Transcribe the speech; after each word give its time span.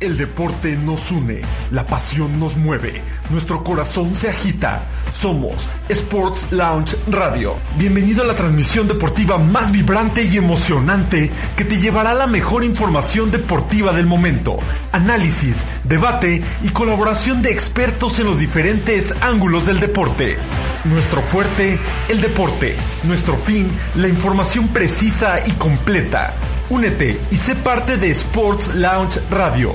El 0.00 0.16
deporte 0.16 0.78
nos 0.78 1.10
une, 1.10 1.42
la 1.72 1.86
pasión 1.86 2.40
nos 2.40 2.56
mueve, 2.56 3.02
nuestro 3.28 3.62
corazón 3.62 4.14
se 4.14 4.30
agita. 4.30 4.84
Somos 5.12 5.68
Sports 5.90 6.46
Lounge 6.52 6.96
Radio. 7.10 7.56
Bienvenido 7.76 8.22
a 8.22 8.26
la 8.26 8.34
transmisión 8.34 8.88
deportiva 8.88 9.36
más 9.36 9.70
vibrante 9.70 10.24
y 10.24 10.38
emocionante 10.38 11.30
que 11.54 11.66
te 11.66 11.82
llevará 11.82 12.14
la 12.14 12.26
mejor 12.26 12.64
información 12.64 13.30
deportiva 13.30 13.92
del 13.92 14.06
momento, 14.06 14.58
análisis, 14.92 15.66
debate 15.84 16.42
y 16.62 16.70
colaboración 16.70 17.42
de 17.42 17.50
expertos 17.50 18.18
en 18.20 18.24
los 18.24 18.38
diferentes 18.38 19.14
ángulos 19.20 19.66
del 19.66 19.80
deporte. 19.80 20.38
Nuestro 20.84 21.20
fuerte, 21.20 21.78
el 22.08 22.22
deporte. 22.22 22.74
Nuestro 23.04 23.36
fin, 23.36 23.70
la 23.96 24.08
información 24.08 24.68
precisa 24.68 25.46
y 25.46 25.50
completa. 25.52 26.32
Únete 26.70 27.20
y 27.32 27.36
sé 27.36 27.56
parte 27.56 27.96
de 27.96 28.12
Sports 28.12 28.74
Lounge 28.76 29.20
Radio. 29.28 29.74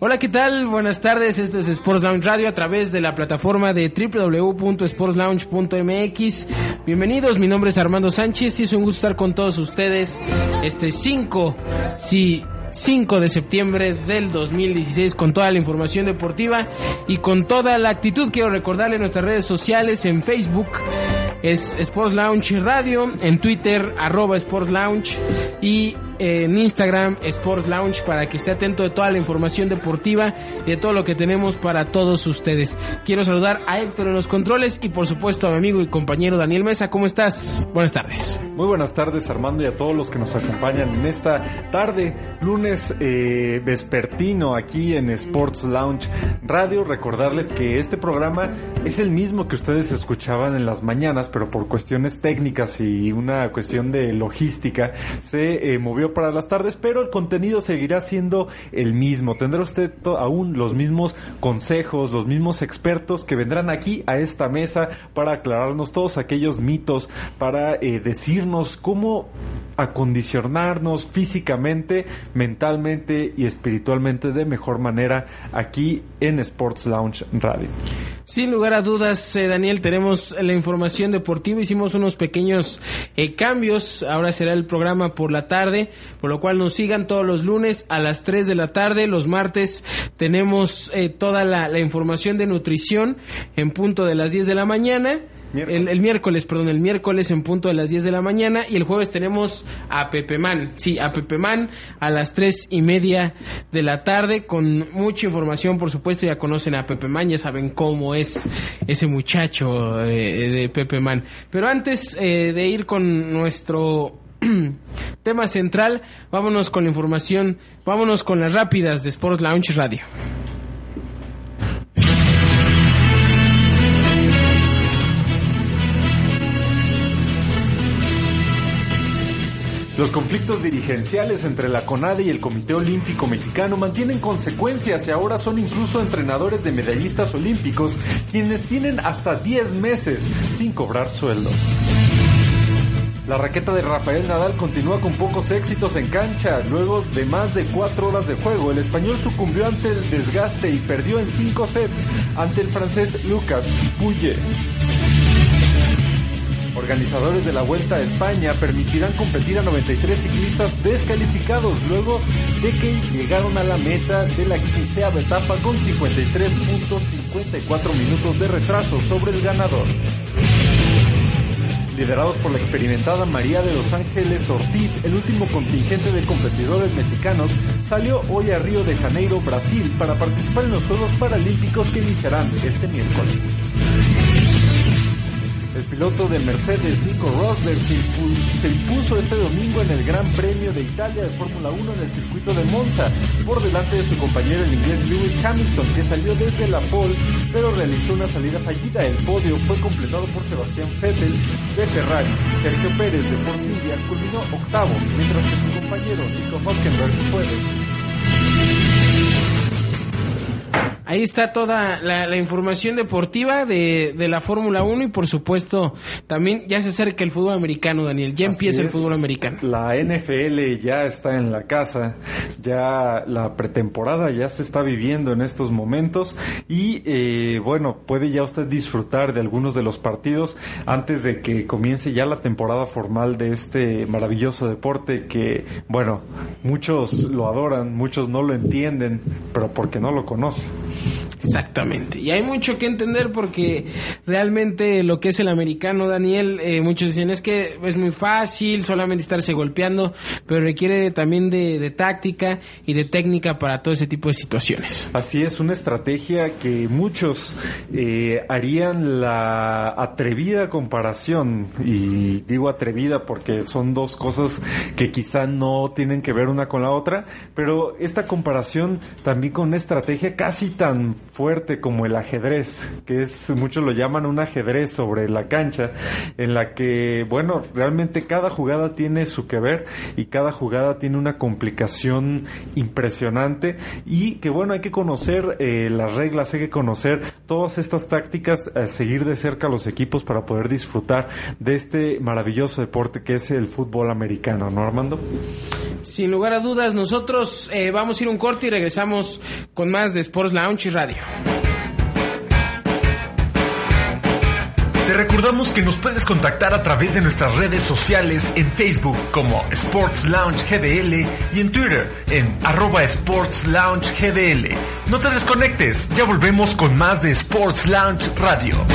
Hola, 0.00 0.18
¿qué 0.18 0.28
tal? 0.28 0.66
Buenas 0.66 1.00
tardes. 1.00 1.38
Esto 1.38 1.60
es 1.60 1.68
Sports 1.68 2.02
Lounge 2.02 2.26
Radio 2.26 2.48
a 2.48 2.52
través 2.52 2.90
de 2.90 3.00
la 3.00 3.14
plataforma 3.14 3.72
de 3.72 3.88
www.sportslounge.mx. 3.88 6.48
Bienvenidos, 6.84 7.38
mi 7.38 7.46
nombre 7.46 7.70
es 7.70 7.78
Armando 7.78 8.10
Sánchez 8.10 8.58
y 8.58 8.64
es 8.64 8.72
un 8.72 8.82
gusto 8.82 9.06
estar 9.06 9.14
con 9.16 9.36
todos 9.36 9.56
ustedes 9.56 10.20
este 10.64 10.90
5, 10.90 11.54
sí, 11.96 12.42
5 12.72 13.20
de 13.20 13.28
septiembre 13.28 13.94
del 13.94 14.32
2016 14.32 15.14
con 15.14 15.32
toda 15.32 15.52
la 15.52 15.58
información 15.58 16.06
deportiva 16.06 16.66
y 17.06 17.18
con 17.18 17.46
toda 17.46 17.78
la 17.78 17.90
actitud. 17.90 18.32
Quiero 18.32 18.50
recordarle 18.50 18.98
nuestras 18.98 19.24
redes 19.24 19.46
sociales 19.46 20.04
en 20.06 20.24
Facebook 20.24 20.66
es 21.44 21.76
Sports 21.78 22.14
Lounge 22.14 22.58
Radio, 22.58 23.12
en 23.20 23.38
Twitter 23.38 23.94
arroba 23.98 24.38
Sports 24.38 24.70
Lounge 24.70 25.18
y 25.60 25.94
en 26.18 26.56
Instagram 26.56 27.18
Sports 27.22 27.68
Lounge 27.68 28.02
para 28.02 28.28
que 28.28 28.36
esté 28.36 28.52
atento 28.52 28.82
de 28.82 28.90
toda 28.90 29.10
la 29.10 29.18
información 29.18 29.68
deportiva 29.68 30.34
y 30.66 30.70
de 30.70 30.76
todo 30.76 30.92
lo 30.92 31.04
que 31.04 31.14
tenemos 31.14 31.56
para 31.56 31.86
todos 31.86 32.26
ustedes. 32.26 32.76
Quiero 33.04 33.24
saludar 33.24 33.60
a 33.66 33.80
Héctor 33.80 34.08
en 34.08 34.14
los 34.14 34.28
controles 34.28 34.78
y 34.82 34.88
por 34.88 35.06
supuesto 35.06 35.46
a 35.46 35.50
mi 35.50 35.56
amigo 35.56 35.80
y 35.80 35.86
compañero 35.86 36.36
Daniel 36.36 36.64
Mesa. 36.64 36.90
¿Cómo 36.90 37.06
estás? 37.06 37.66
Buenas 37.72 37.92
tardes. 37.92 38.40
Muy 38.54 38.66
buenas 38.66 38.94
tardes 38.94 39.28
Armando 39.30 39.62
y 39.62 39.66
a 39.66 39.76
todos 39.76 39.94
los 39.94 40.10
que 40.10 40.18
nos 40.18 40.34
acompañan 40.34 40.94
en 40.94 41.06
esta 41.06 41.70
tarde, 41.70 42.14
lunes 42.40 42.94
eh, 43.00 43.60
vespertino 43.64 44.56
aquí 44.56 44.96
en 44.96 45.10
Sports 45.10 45.64
Lounge 45.64 46.08
Radio. 46.42 46.84
Recordarles 46.84 47.48
que 47.48 47.78
este 47.78 47.96
programa 47.96 48.52
es 48.84 48.98
el 48.98 49.10
mismo 49.10 49.48
que 49.48 49.56
ustedes 49.56 49.92
escuchaban 49.92 50.54
en 50.54 50.66
las 50.66 50.82
mañanas, 50.82 51.28
pero 51.28 51.50
por 51.50 51.68
cuestiones 51.68 52.20
técnicas 52.20 52.80
y 52.80 53.12
una 53.12 53.50
cuestión 53.52 53.92
de 53.92 54.12
logística 54.12 54.92
se 55.20 55.74
eh, 55.74 55.78
movió 55.78 56.03
para 56.12 56.32
las 56.32 56.48
tardes, 56.48 56.76
pero 56.76 57.00
el 57.00 57.10
contenido 57.10 57.60
seguirá 57.60 58.00
siendo 58.00 58.48
el 58.72 58.92
mismo. 58.92 59.34
Tendrá 59.36 59.62
usted 59.62 59.92
aún 60.04 60.58
los 60.58 60.74
mismos 60.74 61.14
consejos, 61.40 62.10
los 62.10 62.26
mismos 62.26 62.62
expertos 62.62 63.24
que 63.24 63.36
vendrán 63.36 63.70
aquí 63.70 64.02
a 64.06 64.18
esta 64.18 64.48
mesa 64.48 64.88
para 65.14 65.32
aclararnos 65.32 65.92
todos 65.92 66.18
aquellos 66.18 66.58
mitos, 66.58 67.08
para 67.38 67.76
eh, 67.76 68.00
decirnos 68.00 68.76
cómo 68.76 69.28
acondicionarnos 69.76 71.06
físicamente, 71.06 72.06
mentalmente 72.34 73.32
y 73.36 73.46
espiritualmente 73.46 74.32
de 74.32 74.44
mejor 74.44 74.78
manera 74.78 75.26
aquí 75.52 76.02
en 76.20 76.38
Sports 76.40 76.86
Lounge 76.86 77.24
Radio. 77.32 77.68
Sin 78.24 78.50
lugar 78.50 78.72
a 78.72 78.80
dudas, 78.80 79.36
eh, 79.36 79.48
Daniel, 79.48 79.80
tenemos 79.80 80.34
la 80.40 80.54
información 80.54 81.12
deportiva. 81.12 81.60
Hicimos 81.60 81.94
unos 81.94 82.16
pequeños 82.16 82.80
eh, 83.16 83.34
cambios. 83.34 84.02
Ahora 84.02 84.32
será 84.32 84.52
el 84.52 84.64
programa 84.64 85.14
por 85.14 85.30
la 85.30 85.46
tarde, 85.46 85.90
por 86.20 86.30
lo 86.30 86.40
cual 86.40 86.58
nos 86.58 86.74
sigan 86.74 87.06
todos 87.06 87.24
los 87.24 87.44
lunes 87.44 87.86
a 87.88 87.98
las 87.98 88.24
3 88.24 88.46
de 88.46 88.54
la 88.54 88.68
tarde. 88.68 89.06
Los 89.06 89.26
martes 89.26 89.84
tenemos 90.16 90.90
eh, 90.94 91.08
toda 91.08 91.44
la, 91.44 91.68
la 91.68 91.80
información 91.80 92.38
de 92.38 92.46
nutrición 92.46 93.16
en 93.56 93.70
punto 93.70 94.04
de 94.04 94.14
las 94.14 94.32
10 94.32 94.46
de 94.46 94.54
la 94.54 94.64
mañana. 94.64 95.20
El, 95.54 95.88
el, 95.88 96.00
miércoles, 96.00 96.46
perdón, 96.46 96.68
el 96.68 96.80
miércoles 96.80 97.30
en 97.30 97.42
punto 97.42 97.68
de 97.68 97.74
las 97.74 97.88
10 97.88 98.02
de 98.02 98.10
la 98.10 98.22
mañana 98.22 98.64
y 98.68 98.74
el 98.74 98.82
jueves 98.82 99.10
tenemos 99.10 99.64
a 99.88 100.10
Pepe 100.10 100.36
Man, 100.36 100.72
sí, 100.74 100.98
a 100.98 101.12
Pepe 101.12 101.38
Man 101.38 101.70
a 102.00 102.10
las 102.10 102.34
tres 102.34 102.66
y 102.70 102.82
media 102.82 103.34
de 103.70 103.82
la 103.84 104.02
tarde 104.02 104.46
con 104.46 104.90
mucha 104.90 105.26
información, 105.26 105.78
por 105.78 105.92
supuesto, 105.92 106.26
ya 106.26 106.38
conocen 106.38 106.74
a 106.74 106.86
Pepe 106.86 107.06
Man, 107.06 107.28
ya 107.28 107.38
saben 107.38 107.70
cómo 107.70 108.16
es 108.16 108.48
ese 108.86 109.06
muchacho 109.06 110.04
eh, 110.04 110.48
de 110.48 110.68
Pepe 110.70 110.98
Man. 110.98 111.22
Pero 111.50 111.68
antes 111.68 112.16
eh, 112.20 112.52
de 112.52 112.66
ir 112.66 112.84
con 112.84 113.32
nuestro 113.32 114.23
tema 115.22 115.46
central, 115.46 116.02
vámonos 116.30 116.70
con 116.70 116.84
la 116.84 116.90
información, 116.90 117.58
vámonos 117.84 118.24
con 118.24 118.40
las 118.40 118.52
rápidas 118.52 119.02
de 119.02 119.10
Sports 119.10 119.40
Lounge 119.40 119.72
Radio. 119.74 120.00
Los 129.96 130.10
conflictos 130.10 130.60
dirigenciales 130.60 131.44
entre 131.44 131.68
la 131.68 131.86
CONADE 131.86 132.24
y 132.24 132.30
el 132.30 132.40
Comité 132.40 132.74
Olímpico 132.74 133.28
Mexicano 133.28 133.76
mantienen 133.76 134.18
consecuencias 134.18 135.06
y 135.06 135.12
ahora 135.12 135.38
son 135.38 135.60
incluso 135.60 136.00
entrenadores 136.00 136.64
de 136.64 136.72
medallistas 136.72 137.32
olímpicos 137.32 137.96
quienes 138.32 138.64
tienen 138.64 138.98
hasta 138.98 139.36
10 139.36 139.74
meses 139.74 140.26
sin 140.50 140.72
cobrar 140.72 141.10
sueldo. 141.10 141.50
La 143.26 143.38
raqueta 143.38 143.72
de 143.72 143.80
Rafael 143.80 144.28
Nadal 144.28 144.54
continúa 144.54 145.00
con 145.00 145.14
pocos 145.14 145.50
éxitos 145.50 145.96
en 145.96 146.08
cancha. 146.08 146.60
Luego 146.68 147.02
de 147.14 147.24
más 147.24 147.54
de 147.54 147.64
cuatro 147.64 148.08
horas 148.08 148.26
de 148.26 148.34
juego, 148.34 148.70
el 148.70 148.76
español 148.76 149.18
sucumbió 149.22 149.64
ante 149.66 149.88
el 149.88 150.10
desgaste 150.10 150.70
y 150.70 150.76
perdió 150.80 151.18
en 151.18 151.26
cinco 151.28 151.66
sets 151.66 151.94
ante 152.36 152.60
el 152.60 152.68
francés 152.68 153.24
Lucas 153.24 153.64
Pouillet. 153.98 154.36
Organizadores 156.76 157.46
de 157.46 157.54
la 157.54 157.62
Vuelta 157.62 157.94
a 157.94 158.02
España 158.02 158.52
permitirán 158.60 159.12
competir 159.12 159.58
a 159.58 159.62
93 159.62 160.18
ciclistas 160.18 160.82
descalificados 160.82 161.78
luego 161.88 162.20
de 162.60 162.72
que 162.72 163.00
llegaron 163.10 163.56
a 163.56 163.64
la 163.64 163.78
meta 163.78 164.26
de 164.26 164.44
la 164.44 164.58
quinceava 164.58 165.18
etapa 165.18 165.56
con 165.62 165.78
53.54 165.78 167.94
minutos 167.94 168.38
de 168.38 168.48
retraso 168.48 169.00
sobre 169.00 169.32
el 169.32 169.40
ganador. 169.40 169.86
Liderados 171.96 172.36
por 172.38 172.50
la 172.50 172.58
experimentada 172.58 173.24
María 173.24 173.62
de 173.62 173.72
Los 173.72 173.92
Ángeles 173.92 174.50
Ortiz, 174.50 174.98
el 175.04 175.14
último 175.14 175.46
contingente 175.46 176.10
de 176.10 176.24
competidores 176.24 176.92
mexicanos 176.94 177.52
salió 177.84 178.20
hoy 178.30 178.50
a 178.50 178.58
Río 178.58 178.82
de 178.82 178.96
Janeiro, 178.96 179.40
Brasil, 179.40 179.94
para 179.96 180.14
participar 180.14 180.64
en 180.64 180.72
los 180.72 180.84
Juegos 180.86 181.12
Paralímpicos 181.20 181.88
que 181.90 182.00
iniciarán 182.00 182.50
este 182.64 182.88
miércoles. 182.88 183.63
El 185.74 185.82
piloto 185.84 186.28
de 186.28 186.38
Mercedes, 186.38 187.02
Nico 187.04 187.26
Rosberg, 187.40 187.78
se 188.60 188.68
impuso, 188.68 189.18
este 189.18 189.34
domingo 189.34 189.82
en 189.82 189.90
el 189.90 190.04
Gran 190.04 190.24
Premio 190.32 190.72
de 190.72 190.82
Italia 190.82 191.24
de 191.24 191.30
Fórmula 191.30 191.70
1 191.70 191.92
en 191.94 192.00
el 192.00 192.08
circuito 192.10 192.54
de 192.54 192.64
Monza, 192.66 193.10
por 193.44 193.60
delante 193.60 193.96
de 193.96 194.04
su 194.04 194.16
compañero 194.16 194.62
el 194.62 194.72
inglés 194.72 195.08
Lewis 195.08 195.44
Hamilton, 195.44 195.86
que 195.94 196.02
salió 196.04 196.34
desde 196.36 196.68
la 196.68 196.80
pole, 196.80 197.14
pero 197.52 197.74
realizó 197.74 198.12
una 198.12 198.28
salida 198.28 198.60
fallida. 198.60 199.04
El 199.04 199.16
podio 199.24 199.56
fue 199.66 199.76
completado 199.80 200.26
por 200.26 200.44
Sebastián 200.44 200.88
Vettel 201.00 201.34
de 201.76 201.86
Ferrari 201.86 202.30
Sergio 202.62 202.96
Pérez 202.96 203.24
de 203.24 203.36
Force 203.38 203.66
India 203.66 203.96
culminó 204.08 204.40
octavo, 204.56 204.94
mientras 205.16 205.44
que 205.44 205.56
su 205.56 205.80
compañero 205.80 206.24
Nico 206.24 206.58
Hülkenberg 206.58 207.12
fue 207.32 207.44
Ahí 211.14 211.22
está 211.22 211.52
toda 211.52 212.00
la, 212.00 212.36
información 212.36 212.96
deportiva 212.96 213.64
de, 213.66 214.14
de 214.18 214.26
la 214.26 214.40
Fórmula 214.40 214.82
1 214.82 215.04
y 215.04 215.06
por 215.10 215.28
supuesto 215.28 215.94
también 216.26 216.64
ya 216.66 216.80
se 216.80 216.88
acerca 216.88 217.22
el 217.22 217.30
fútbol 217.30 217.52
americano, 217.52 218.02
Daniel. 218.02 218.34
Ya 218.34 218.46
empieza 218.46 218.82
el 218.82 218.90
fútbol 218.90 219.12
americano. 219.12 219.58
La 219.62 219.94
NFL 219.94 220.82
ya 220.82 221.04
está 221.04 221.36
en 221.36 221.52
la 221.52 221.68
casa, 221.68 222.16
ya 222.60 223.22
la 223.28 223.54
pretemporada 223.54 224.32
ya 224.32 224.48
se 224.48 224.62
está 224.62 224.82
viviendo 224.82 225.30
en 225.30 225.42
estos 225.42 225.70
momentos 225.70 226.36
y 226.66 227.00
eh, 227.06 227.60
bueno, 227.60 227.98
puede 228.04 228.32
ya 228.32 228.42
usted 228.42 228.66
disfrutar 228.66 229.34
de 229.34 229.40
algunos 229.40 229.76
de 229.76 229.84
los 229.84 229.98
partidos 229.98 230.56
antes 230.84 231.22
de 231.22 231.42
que 231.42 231.64
comience 231.68 232.12
ya 232.12 232.26
la 232.26 232.42
temporada 232.42 232.86
formal 232.86 233.38
de 233.38 233.52
este 233.52 234.06
maravilloso 234.06 234.68
deporte 234.68 235.26
que 235.28 235.64
bueno, 235.86 236.22
muchos 236.64 237.22
lo 237.30 237.46
adoran, 237.46 237.94
muchos 237.94 238.28
no 238.28 238.42
lo 238.42 238.52
entienden, 238.52 239.20
pero 239.52 239.68
porque 239.68 240.00
no 240.00 240.10
lo 240.10 240.26
conocen. 240.26 240.64
Exactamente. 241.44 242.18
Y 242.18 242.30
hay 242.30 242.42
mucho 242.42 242.78
que 242.78 242.86
entender 242.86 243.32
porque 243.32 243.86
realmente 244.26 245.02
lo 245.02 245.20
que 245.20 245.30
es 245.30 245.40
el 245.40 245.48
americano, 245.48 246.08
Daniel, 246.08 246.60
eh, 246.60 246.80
muchos 246.80 247.08
dicen 247.08 247.30
es 247.30 247.40
que 247.40 247.78
es 247.82 247.96
muy 247.96 248.12
fácil 248.12 248.84
solamente 248.84 249.22
estarse 249.22 249.52
golpeando, 249.52 250.14
pero 250.46 250.60
requiere 250.60 251.10
también 251.10 251.50
de, 251.50 251.90
táctica 251.90 252.60
y 252.86 252.94
de 252.94 253.04
técnica 253.04 253.58
para 253.58 253.82
todo 253.82 253.94
ese 253.94 254.06
tipo 254.06 254.28
de 254.28 254.34
situaciones. 254.34 255.10
Así 255.12 255.42
es, 255.42 255.60
una 255.60 255.72
estrategia 255.72 256.58
que 256.58 256.88
muchos 256.88 257.54
eh, 257.92 258.44
harían 258.48 259.20
la 259.20 259.94
atrevida 259.96 260.70
comparación, 260.70 261.68
y 261.84 262.40
digo 262.42 262.68
atrevida 262.68 263.26
porque 263.26 263.64
son 263.64 263.94
dos 263.94 264.16
cosas 264.16 264.60
que 264.96 265.12
quizá 265.12 265.46
no 265.46 265.92
tienen 265.94 266.22
que 266.22 266.32
ver 266.32 266.48
una 266.48 266.68
con 266.68 266.82
la 266.82 266.90
otra, 266.90 267.26
pero 267.54 267.96
esta 267.98 268.24
comparación 268.26 269.00
también 269.22 269.52
con 269.52 269.68
una 269.68 269.76
estrategia 269.76 270.36
casi 270.36 270.70
tan 270.70 271.14
fuerte 271.34 271.80
como 271.80 272.06
el 272.06 272.14
ajedrez, 272.14 273.02
que 273.06 273.22
es, 273.22 273.50
muchos 273.50 273.82
lo 273.82 273.90
llaman 273.90 274.24
un 274.24 274.38
ajedrez 274.38 274.92
sobre 274.92 275.28
la 275.28 275.48
cancha, 275.48 275.90
en 276.38 276.54
la 276.54 276.74
que, 276.74 277.26
bueno, 277.28 277.62
realmente 277.74 278.26
cada 278.26 278.50
jugada 278.50 278.94
tiene 278.94 279.26
su 279.26 279.48
que 279.48 279.58
ver 279.58 279.84
y 280.16 280.26
cada 280.26 280.52
jugada 280.52 281.00
tiene 281.00 281.18
una 281.18 281.36
complicación 281.36 282.44
impresionante 282.76 283.78
y 284.06 284.36
que, 284.36 284.48
bueno, 284.48 284.74
hay 284.74 284.80
que 284.80 284.92
conocer 284.92 285.56
eh, 285.58 285.90
las 285.90 286.14
reglas, 286.14 286.54
hay 286.54 286.60
que 286.60 286.70
conocer 286.70 287.20
todas 287.46 287.78
estas 287.78 288.06
tácticas, 288.06 288.70
a 288.76 288.86
seguir 288.86 289.24
de 289.24 289.34
cerca 289.34 289.68
los 289.68 289.88
equipos 289.88 290.22
para 290.22 290.46
poder 290.46 290.68
disfrutar 290.68 291.28
de 291.58 291.74
este 291.74 292.20
maravilloso 292.20 292.80
deporte 292.80 293.24
que 293.24 293.34
es 293.34 293.50
el 293.50 293.66
fútbol 293.66 294.10
americano, 294.12 294.70
¿no, 294.70 294.82
Armando? 294.86 295.18
Sin 296.02 296.30
lugar 296.30 296.52
a 296.52 296.60
dudas, 296.60 296.94
nosotros 296.94 297.70
eh, 297.72 297.90
vamos 297.90 298.20
a 298.20 298.22
ir 298.22 298.28
un 298.28 298.38
corte 298.38 298.66
y 298.66 298.70
regresamos 298.70 299.40
con 299.72 299.90
más 299.90 300.14
de 300.14 300.20
Sports 300.20 300.52
Lounge 300.52 300.88
y 300.88 300.90
Radio. 300.90 301.23
Te 305.06 305.12
recordamos 305.12 305.70
que 305.70 305.82
nos 305.82 305.96
puedes 305.96 306.24
contactar 306.24 306.72
a 306.72 306.82
través 306.82 307.14
de 307.14 307.20
nuestras 307.20 307.54
redes 307.54 307.82
sociales 307.82 308.50
en 308.56 308.72
Facebook 308.72 309.16
como 309.32 309.62
Sports 309.70 310.24
Lounge 310.24 310.64
GDL 310.64 311.26
y 311.52 311.60
en 311.60 311.70
Twitter 311.70 312.10
en 312.28 312.58
arroba 312.64 313.04
Sports 313.04 313.66
Lounge 313.66 314.10
GDL. 314.18 314.74
No 315.10 315.20
te 315.20 315.28
desconectes, 315.28 316.08
ya 316.16 316.24
volvemos 316.24 316.74
con 316.74 316.96
más 316.96 317.22
de 317.22 317.32
Sports 317.32 317.86
Lounge 317.86 318.30
Radio. 318.36 318.86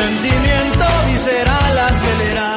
sentimiento 0.05 0.85
visceral 1.07 1.79
acelerar. 1.79 2.54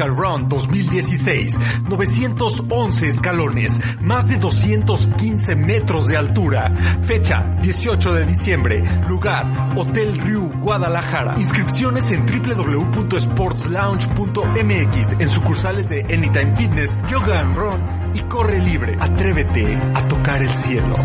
Musical 0.00 0.16
Round 0.16 0.48
2016, 0.48 1.60
911 1.90 3.08
escalones, 3.08 3.78
más 4.00 4.26
de 4.26 4.36
215 4.36 5.56
metros 5.56 6.06
de 6.06 6.16
altura. 6.16 6.72
Fecha 7.02 7.58
18 7.60 8.14
de 8.14 8.24
diciembre, 8.24 8.82
lugar 9.08 9.74
Hotel 9.76 10.18
Riu, 10.18 10.54
Guadalajara. 10.60 11.34
Inscripciones 11.38 12.10
en 12.12 12.24
www.sportslounge.mx 12.24 15.20
en 15.20 15.28
sucursales 15.28 15.86
de 15.90 16.00
Anytime 16.04 16.56
Fitness, 16.56 16.98
Yoga 17.10 17.40
and 17.40 17.54
Run 17.54 17.82
y 18.14 18.20
Corre 18.20 18.58
Libre. 18.58 18.96
Atrévete 19.00 19.76
a 19.94 20.08
tocar 20.08 20.40
el 20.40 20.54
cielo. 20.54 20.96